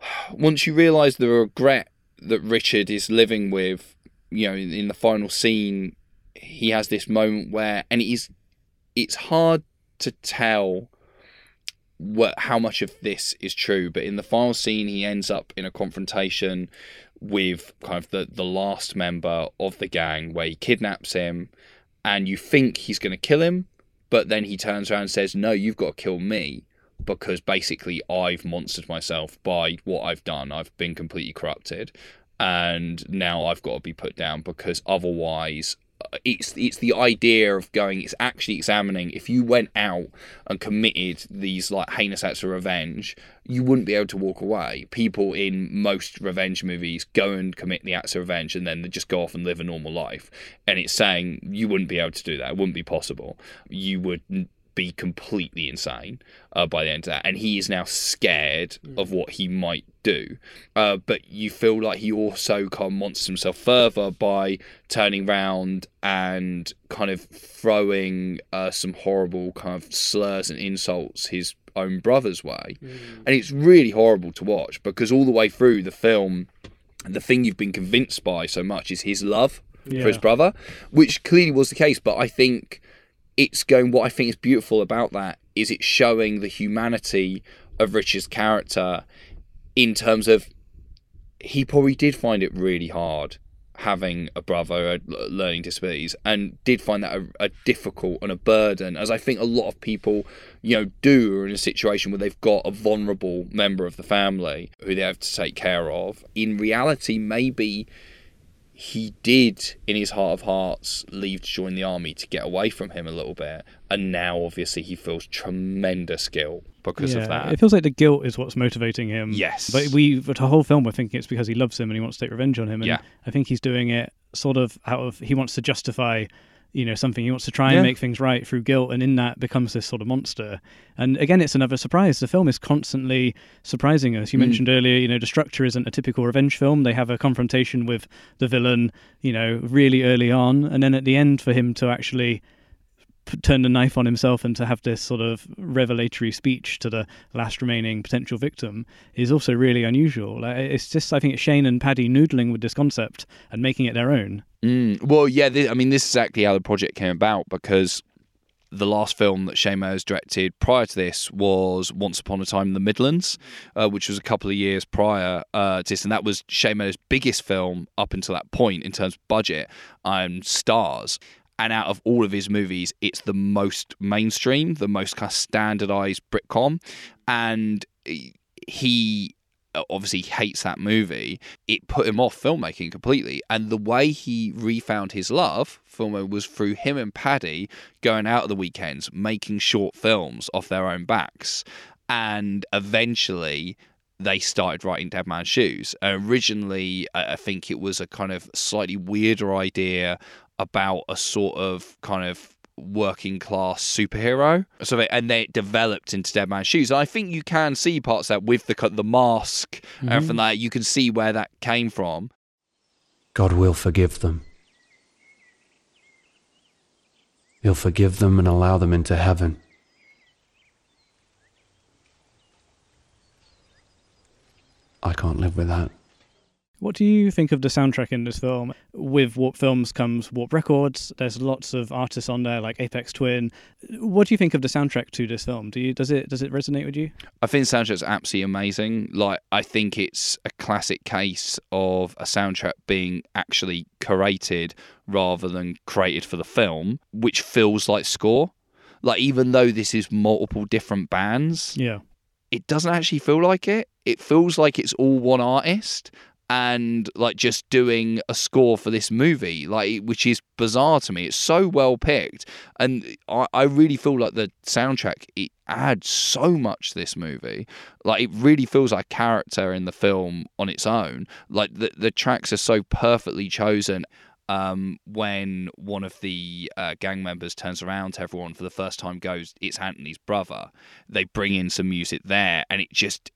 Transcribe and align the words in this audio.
Once 0.32 0.66
you 0.66 0.74
realise 0.74 1.16
the 1.16 1.28
regret 1.28 1.88
that 2.20 2.40
Richard 2.42 2.90
is 2.90 3.10
living 3.10 3.50
with, 3.50 3.96
you 4.30 4.48
know, 4.48 4.54
in, 4.54 4.88
the 4.88 4.94
final 4.94 5.28
scene, 5.28 5.96
he 6.34 6.70
has 6.70 6.88
this 6.88 7.08
moment 7.08 7.50
where, 7.50 7.84
and 7.90 8.00
it 8.00 8.12
is, 8.12 8.28
it's 8.94 9.16
hard 9.16 9.62
to 10.00 10.12
tell 10.12 10.88
what 11.98 12.34
how 12.38 12.58
much 12.58 12.80
of 12.80 12.92
this 13.02 13.34
is 13.40 13.54
true 13.54 13.90
but 13.90 14.04
in 14.04 14.16
the 14.16 14.22
final 14.22 14.54
scene 14.54 14.86
he 14.86 15.04
ends 15.04 15.30
up 15.30 15.52
in 15.56 15.64
a 15.64 15.70
confrontation 15.70 16.70
with 17.20 17.72
kind 17.82 17.98
of 17.98 18.10
the 18.10 18.26
the 18.30 18.44
last 18.44 18.94
member 18.94 19.48
of 19.58 19.78
the 19.78 19.88
gang 19.88 20.32
where 20.32 20.46
he 20.46 20.54
kidnaps 20.54 21.12
him 21.12 21.48
and 22.04 22.28
you 22.28 22.36
think 22.36 22.76
he's 22.76 23.00
going 23.00 23.10
to 23.10 23.16
kill 23.16 23.42
him 23.42 23.66
but 24.10 24.28
then 24.28 24.44
he 24.44 24.56
turns 24.56 24.90
around 24.90 25.02
and 25.02 25.10
says 25.10 25.34
no 25.34 25.50
you've 25.50 25.76
got 25.76 25.96
to 25.96 26.02
kill 26.02 26.20
me 26.20 26.64
because 27.04 27.40
basically 27.40 28.02
I've 28.10 28.42
monstered 28.42 28.88
myself 28.88 29.42
by 29.42 29.78
what 29.84 30.02
I've 30.02 30.24
done. 30.24 30.52
I've 30.52 30.76
been 30.76 30.94
completely 30.94 31.32
corrupted 31.32 31.92
and 32.40 33.02
now 33.08 33.46
I've 33.46 33.62
got 33.62 33.74
to 33.74 33.80
be 33.80 33.92
put 33.92 34.14
down 34.14 34.42
because 34.42 34.82
otherwise 34.86 35.76
it's 36.24 36.56
it's 36.56 36.78
the 36.78 36.94
idea 36.94 37.56
of 37.56 37.70
going 37.72 38.00
it's 38.00 38.14
actually 38.20 38.54
examining 38.54 39.10
if 39.10 39.28
you 39.28 39.42
went 39.42 39.68
out 39.74 40.06
and 40.46 40.60
committed 40.60 41.24
these 41.28 41.70
like 41.70 41.90
heinous 41.90 42.22
acts 42.22 42.42
of 42.42 42.50
revenge 42.50 43.16
you 43.48 43.62
wouldn't 43.62 43.86
be 43.86 43.94
able 43.94 44.06
to 44.06 44.16
walk 44.16 44.42
away. 44.42 44.86
People 44.90 45.32
in 45.32 45.68
most 45.72 46.20
revenge 46.20 46.62
movies 46.62 47.04
go 47.14 47.32
and 47.32 47.56
commit 47.56 47.82
the 47.82 47.94
acts 47.94 48.14
of 48.14 48.20
revenge 48.20 48.54
and 48.54 48.66
then 48.66 48.82
they 48.82 48.88
just 48.88 49.08
go 49.08 49.22
off 49.22 49.34
and 49.34 49.42
live 49.42 49.58
a 49.58 49.64
normal 49.64 49.90
life. 49.90 50.30
And 50.66 50.78
it's 50.78 50.92
saying 50.92 51.40
you 51.50 51.66
wouldn't 51.66 51.88
be 51.88 51.98
able 51.98 52.10
to 52.10 52.22
do 52.22 52.36
that. 52.36 52.50
It 52.50 52.56
wouldn't 52.58 52.74
be 52.74 52.82
possible. 52.82 53.38
You 53.70 54.00
would 54.02 54.48
be 54.78 54.92
completely 54.92 55.68
insane 55.68 56.20
uh, 56.52 56.64
by 56.64 56.84
the 56.84 56.90
end 56.90 57.02
of 57.02 57.10
that. 57.10 57.22
And 57.26 57.36
he 57.36 57.58
is 57.58 57.68
now 57.68 57.82
scared 57.82 58.78
of 58.96 59.10
what 59.10 59.30
he 59.30 59.48
might 59.48 59.84
do. 60.04 60.36
Uh, 60.76 60.98
but 60.98 61.28
you 61.28 61.50
feel 61.50 61.82
like 61.82 61.98
he 61.98 62.12
also 62.12 62.68
kind 62.68 62.92
of 62.92 62.92
monsters 62.92 63.26
himself 63.26 63.56
further 63.56 64.12
by 64.12 64.58
turning 64.86 65.26
round 65.26 65.88
and 66.00 66.72
kind 66.90 67.10
of 67.10 67.22
throwing 67.22 68.38
uh, 68.52 68.70
some 68.70 68.92
horrible 68.92 69.50
kind 69.50 69.82
of 69.82 69.92
slurs 69.92 70.48
and 70.48 70.60
insults 70.60 71.26
his 71.26 71.56
own 71.74 71.98
brother's 71.98 72.44
way. 72.44 72.76
And 73.26 73.34
it's 73.34 73.50
really 73.50 73.90
horrible 73.90 74.30
to 74.30 74.44
watch 74.44 74.80
because 74.84 75.10
all 75.10 75.24
the 75.24 75.32
way 75.32 75.48
through 75.48 75.82
the 75.82 75.90
film, 75.90 76.46
the 77.04 77.20
thing 77.20 77.42
you've 77.42 77.56
been 77.56 77.72
convinced 77.72 78.22
by 78.22 78.46
so 78.46 78.62
much 78.62 78.92
is 78.92 79.00
his 79.00 79.24
love 79.24 79.60
for 80.02 80.06
his 80.06 80.18
brother, 80.18 80.52
which 80.92 81.24
clearly 81.24 81.50
was 81.50 81.68
the 81.68 81.74
case. 81.74 81.98
But 81.98 82.16
I 82.16 82.28
think 82.28 82.80
it's 83.38 83.62
going 83.62 83.92
what 83.92 84.04
I 84.04 84.08
think 84.10 84.28
is 84.28 84.36
beautiful 84.36 84.82
about 84.82 85.12
that 85.12 85.38
is 85.54 85.70
it's 85.70 85.84
showing 85.84 86.40
the 86.40 86.48
humanity 86.48 87.42
of 87.78 87.94
Richard's 87.94 88.26
character 88.26 89.04
in 89.76 89.94
terms 89.94 90.26
of 90.26 90.48
he 91.40 91.64
probably 91.64 91.94
did 91.94 92.16
find 92.16 92.42
it 92.42 92.52
really 92.52 92.88
hard 92.88 93.38
having 93.76 94.28
a 94.34 94.42
brother 94.42 94.98
learning 95.06 95.62
disabilities 95.62 96.16
and 96.24 96.58
did 96.64 96.82
find 96.82 97.04
that 97.04 97.14
a, 97.14 97.28
a 97.38 97.48
difficult 97.64 98.18
and 98.22 98.32
a 98.32 98.36
burden 98.36 98.96
as 98.96 99.08
I 99.08 99.18
think 99.18 99.38
a 99.38 99.44
lot 99.44 99.68
of 99.68 99.80
people 99.80 100.26
you 100.62 100.74
know 100.76 100.90
do 101.00 101.38
are 101.38 101.46
in 101.46 101.54
a 101.54 101.58
situation 101.58 102.10
where 102.10 102.18
they've 102.18 102.40
got 102.40 102.62
a 102.64 102.72
vulnerable 102.72 103.46
member 103.52 103.86
of 103.86 103.96
the 103.96 104.02
family 104.02 104.72
who 104.82 104.96
they 104.96 105.02
have 105.02 105.20
to 105.20 105.32
take 105.32 105.54
care 105.54 105.92
of. 105.92 106.24
In 106.34 106.56
reality 106.56 107.18
maybe 107.18 107.86
he 108.80 109.12
did, 109.24 109.74
in 109.88 109.96
his 109.96 110.10
heart 110.10 110.34
of 110.38 110.42
hearts, 110.42 111.04
leave 111.10 111.40
to 111.40 111.48
join 111.48 111.74
the 111.74 111.82
army 111.82 112.14
to 112.14 112.28
get 112.28 112.44
away 112.44 112.70
from 112.70 112.90
him 112.90 113.08
a 113.08 113.10
little 113.10 113.34
bit. 113.34 113.64
And 113.90 114.12
now, 114.12 114.40
obviously, 114.40 114.82
he 114.82 114.94
feels 114.94 115.26
tremendous 115.26 116.28
guilt 116.28 116.62
because 116.84 117.12
yeah, 117.12 117.22
of 117.22 117.28
that. 117.28 117.52
It 117.52 117.58
feels 117.58 117.72
like 117.72 117.82
the 117.82 117.90
guilt 117.90 118.24
is 118.24 118.38
what's 118.38 118.54
motivating 118.54 119.08
him. 119.08 119.32
Yes. 119.32 119.68
But 119.70 119.88
we, 119.88 120.20
the 120.20 120.46
whole 120.46 120.62
film, 120.62 120.84
we're 120.84 120.92
thinking 120.92 121.18
it's 121.18 121.26
because 121.26 121.48
he 121.48 121.54
loves 121.54 121.80
him 121.80 121.90
and 121.90 121.96
he 121.96 122.00
wants 122.00 122.18
to 122.18 122.26
take 122.26 122.30
revenge 122.30 122.60
on 122.60 122.68
him. 122.68 122.80
And 122.80 122.86
Yeah. 122.86 122.98
I 123.26 123.32
think 123.32 123.48
he's 123.48 123.60
doing 123.60 123.90
it 123.90 124.12
sort 124.32 124.56
of 124.56 124.78
out 124.86 125.00
of, 125.00 125.18
he 125.18 125.34
wants 125.34 125.56
to 125.56 125.60
justify, 125.60 126.26
you 126.72 126.84
know, 126.84 126.94
something. 126.94 127.24
He 127.24 127.30
wants 127.30 127.46
to 127.46 127.50
try 127.50 127.72
Yeah. 127.72 127.78
and 127.78 127.86
make 127.86 127.98
things 127.98 128.20
right 128.20 128.46
through 128.46 128.62
guilt. 128.62 128.92
And 128.92 129.02
in 129.02 129.16
that 129.16 129.40
becomes 129.40 129.72
this 129.72 129.86
sort 129.86 130.02
of 130.02 130.08
monster. 130.08 130.60
And 130.96 131.16
again, 131.16 131.40
it's 131.40 131.54
another 131.54 131.76
surprise. 131.76 132.20
The 132.20 132.28
film 132.28 132.46
is 132.46 132.58
constantly 132.58 133.34
surprising 133.62 134.16
us. 134.16 134.30
Mm. 134.30 134.32
You 134.34 134.38
mentioned 134.38 134.68
earlier, 134.68 134.96
you 134.98 135.08
know, 135.08 135.18
the 135.18 135.26
structure 135.26 135.64
isn't 135.64 135.86
a 135.86 135.90
typical 135.90 136.26
revenge 136.26 136.56
film. 136.56 136.82
They 136.82 136.92
have 136.92 137.10
a 137.10 137.16
confrontation 137.18 137.86
with 137.86 138.06
the 138.38 138.48
villain, 138.48 138.92
you 139.22 139.32
know, 139.32 139.60
really 139.62 140.02
early 140.02 140.30
on. 140.30 140.64
And 140.64 140.82
then 140.82 140.94
at 140.94 141.04
the 141.04 141.16
end, 141.16 141.40
for 141.40 141.52
him 141.52 141.72
to 141.74 141.88
actually 141.88 142.42
p- 143.28 143.36
turn 143.38 143.62
the 143.62 143.68
knife 143.68 143.96
on 143.96 144.06
himself 144.06 144.44
and 144.44 144.56
to 144.56 144.66
have 144.66 144.82
this 144.82 145.00
sort 145.00 145.20
of 145.20 145.46
revelatory 145.58 146.32
speech 146.32 146.78
to 146.80 146.90
the 146.90 147.06
last 147.34 147.62
remaining 147.62 148.02
potential 148.02 148.38
victim 148.38 148.84
is 149.14 149.30
also 149.30 149.52
really 149.52 149.84
unusual. 149.84 150.44
It's 150.44 150.88
just, 150.88 151.12
I 151.12 151.20
think 151.20 151.34
it's 151.34 151.42
Shane 151.42 151.66
and 151.66 151.80
Paddy 151.80 152.08
noodling 152.08 152.50
with 152.52 152.60
this 152.60 152.74
concept 152.74 153.26
and 153.52 153.62
making 153.62 153.86
it 153.86 153.94
their 153.94 154.10
own. 154.10 154.42
Mm, 154.64 155.02
well, 155.02 155.28
yeah, 155.28 155.48
thi- 155.48 155.68
I 155.68 155.74
mean, 155.74 155.90
this 155.90 156.02
is 156.04 156.10
exactly 156.10 156.44
how 156.44 156.54
the 156.54 156.60
project 156.60 156.94
came 156.96 157.12
about 157.12 157.48
because 157.48 158.02
the 158.70 158.86
last 158.86 159.16
film 159.16 159.46
that 159.46 159.56
Shane 159.56 159.78
Meadows 159.78 160.04
directed 160.04 160.52
prior 160.58 160.84
to 160.84 160.94
this 160.94 161.30
was 161.30 161.90
Once 161.90 162.20
Upon 162.20 162.40
a 162.42 162.44
Time 162.44 162.68
in 162.68 162.74
the 162.74 162.80
Midlands, 162.80 163.38
uh, 163.74 163.88
which 163.88 164.08
was 164.08 164.18
a 164.18 164.22
couple 164.22 164.50
of 164.50 164.56
years 164.56 164.84
prior 164.84 165.42
uh, 165.54 165.82
to 165.82 165.88
this, 165.88 166.02
and 166.02 166.12
that 166.12 166.22
was 166.22 166.44
Shane 166.48 166.76
Meadows' 166.76 166.98
biggest 167.08 167.42
film 167.42 167.88
up 167.96 168.12
until 168.12 168.34
that 168.34 168.50
point 168.50 168.82
in 168.82 168.92
terms 168.92 169.14
of 169.14 169.28
budget 169.28 169.70
and 170.04 170.44
stars. 170.44 171.18
And 171.58 171.72
out 171.72 171.88
of 171.88 172.00
all 172.04 172.24
of 172.24 172.32
his 172.32 172.48
movies, 172.48 172.92
it's 173.00 173.22
the 173.22 173.34
most 173.34 173.94
mainstream, 173.98 174.74
the 174.74 174.88
most 174.88 175.16
kind 175.16 175.30
of 175.30 175.34
standardized 175.34 176.22
Britcom, 176.30 176.80
and 177.26 177.84
he 178.66 179.34
obviously 179.90 180.22
hates 180.22 180.62
that 180.62 180.78
movie. 180.78 181.40
It 181.66 181.86
put 181.88 182.06
him 182.06 182.20
off 182.20 182.40
filmmaking 182.40 182.90
completely. 182.90 183.42
And 183.50 183.70
the 183.70 183.76
way 183.76 184.10
he 184.10 184.52
refound 184.54 185.12
his 185.12 185.30
love 185.30 185.80
was 185.98 186.46
through 186.46 186.74
him 186.74 186.96
and 186.96 187.14
Paddy 187.14 187.68
going 188.00 188.26
out 188.26 188.44
at 188.44 188.48
the 188.48 188.56
weekends, 188.56 189.12
making 189.12 189.58
short 189.58 189.94
films 189.94 190.48
off 190.54 190.68
their 190.68 190.88
own 190.88 191.04
backs. 191.04 191.64
And 192.08 192.64
eventually 192.72 193.76
they 194.20 194.38
started 194.38 194.84
writing 194.84 195.10
Dead 195.10 195.26
Man's 195.26 195.48
Shoes. 195.48 195.94
originally, 196.02 197.06
I 197.14 197.36
think 197.36 197.70
it 197.70 197.78
was 197.78 198.00
a 198.00 198.06
kind 198.06 198.32
of 198.32 198.50
slightly 198.54 198.96
weirder 198.96 199.54
idea 199.54 200.18
about 200.58 201.02
a 201.08 201.16
sort 201.16 201.56
of 201.56 201.96
kind 202.00 202.28
of 202.28 202.54
working 202.76 203.38
class 203.38 203.82
superhero. 203.82 204.64
So 204.82 204.96
they, 204.96 205.08
and 205.08 205.28
then 205.28 205.42
it 205.42 205.52
developed 205.52 206.14
into 206.14 206.32
Dead 206.32 206.48
Man's 206.48 206.66
Shoes. 206.66 206.90
And 206.90 206.98
I 206.98 207.04
think 207.04 207.30
you 207.30 207.42
can 207.42 207.74
see 207.74 208.00
parts 208.00 208.30
of 208.30 208.34
that 208.34 208.42
with 208.44 208.66
the 208.66 208.90
the 208.92 209.04
mask 209.04 209.82
and 210.00 210.10
everything 210.10 210.36
like 210.36 210.52
that. 210.54 210.58
You 210.58 210.70
can 210.70 210.82
see 210.82 211.10
where 211.10 211.32
that 211.32 211.50
came 211.60 211.90
from. 211.90 212.30
God 213.34 213.52
will 213.52 213.74
forgive 213.74 214.20
them. 214.20 214.42
He'll 217.62 217.74
forgive 217.74 218.18
them 218.18 218.38
and 218.38 218.46
allow 218.46 218.78
them 218.78 218.92
into 218.92 219.16
heaven. 219.16 219.60
I 225.02 225.12
can't 225.12 225.38
live 225.38 225.56
with 225.56 225.68
that. 225.68 225.90
What 226.80 226.94
do 226.94 227.04
you 227.04 227.30
think 227.32 227.50
of 227.50 227.60
the 227.62 227.68
soundtrack 227.68 228.12
in 228.12 228.22
this 228.24 228.38
film? 228.38 228.72
With 228.92 229.36
Warp 229.36 229.56
Films 229.56 229.90
comes 229.90 230.30
Warp 230.32 230.52
Records. 230.52 231.12
There's 231.18 231.40
lots 231.42 231.74
of 231.74 231.90
artists 231.90 232.28
on 232.28 232.44
there 232.44 232.60
like 232.60 232.78
Aphex 232.78 233.12
Twin. 233.12 233.50
What 233.98 234.28
do 234.28 234.34
you 234.34 234.38
think 234.38 234.54
of 234.54 234.62
the 234.62 234.68
soundtrack 234.68 235.10
to 235.12 235.26
this 235.26 235.44
film? 235.44 235.70
Do 235.70 235.80
you 235.80 235.92
does 235.92 236.10
it 236.12 236.28
does 236.28 236.40
it 236.42 236.52
resonate 236.52 236.84
with 236.86 236.96
you? 236.96 237.10
I 237.42 237.48
think 237.48 237.66
the 237.68 237.76
soundtrack's 237.76 238.02
absolutely 238.04 238.44
amazing. 238.44 239.10
Like 239.12 239.40
I 239.50 239.62
think 239.62 239.98
it's 239.98 240.38
a 240.44 240.50
classic 240.58 241.02
case 241.04 241.58
of 241.72 242.14
a 242.18 242.24
soundtrack 242.24 242.72
being 242.86 243.22
actually 243.34 243.86
curated 244.00 244.72
rather 245.08 245.48
than 245.48 245.74
created 245.86 246.24
for 246.24 246.36
the 246.36 246.44
film, 246.44 247.00
which 247.12 247.40
feels 247.42 247.88
like 247.88 248.04
score. 248.04 248.52
Like 249.02 249.18
even 249.20 249.52
though 249.52 249.70
this 249.70 249.94
is 249.94 250.12
multiple 250.12 250.64
different 250.64 251.10
bands, 251.10 251.76
Yeah. 251.76 251.98
it 252.50 252.66
doesn't 252.66 252.92
actually 252.94 253.18
feel 253.20 253.42
like 253.42 253.66
it. 253.68 253.88
It 254.04 254.20
feels 254.20 254.56
like 254.58 254.78
it's 254.78 254.92
all 254.94 255.18
one 255.18 255.40
artist 255.40 256.10
and 256.50 257.10
like 257.14 257.36
just 257.36 257.68
doing 257.68 258.20
a 258.28 258.34
score 258.34 258.78
for 258.78 258.90
this 258.90 259.10
movie, 259.10 259.66
like 259.66 260.02
which 260.02 260.24
is 260.26 260.40
bizarre 260.56 261.00
to 261.00 261.12
me. 261.12 261.26
It's 261.26 261.36
so 261.36 261.68
well 261.68 261.98
picked, 261.98 262.46
and 262.80 263.16
I, 263.28 263.46
I 263.52 263.62
really 263.64 263.96
feel 263.96 264.18
like 264.18 264.34
the 264.34 264.50
soundtrack 264.64 265.26
it 265.36 265.52
adds 265.66 266.08
so 266.08 266.52
much 266.52 266.90
to 266.90 266.94
this 266.98 267.16
movie. 267.16 267.66
Like 268.04 268.22
it 268.22 268.30
really 268.32 268.64
feels 268.64 268.92
like 268.92 269.08
character 269.10 269.72
in 269.74 269.84
the 269.84 269.92
film 269.92 270.46
on 270.58 270.68
its 270.68 270.86
own. 270.86 271.26
Like 271.48 271.74
the 271.74 271.90
the 271.96 272.10
tracks 272.10 272.52
are 272.52 272.58
so 272.58 272.82
perfectly 272.82 273.48
chosen. 273.48 274.04
Um, 274.50 274.96
when 275.04 275.68
one 275.76 276.04
of 276.04 276.18
the 276.20 276.72
uh, 276.78 276.94
gang 276.98 277.22
members 277.22 277.54
turns 277.54 277.82
around 277.82 278.14
to 278.14 278.22
everyone 278.22 278.54
for 278.54 278.62
the 278.62 278.70
first 278.70 278.98
time, 278.98 279.18
goes, 279.18 279.52
"It's 279.60 279.78
Anthony's 279.78 280.16
brother." 280.16 280.70
They 281.06 281.24
bring 281.24 281.54
in 281.54 281.68
some 281.68 281.90
music 281.90 282.22
there, 282.24 282.64
and 282.70 282.80
it 282.80 282.90
just 282.90 283.30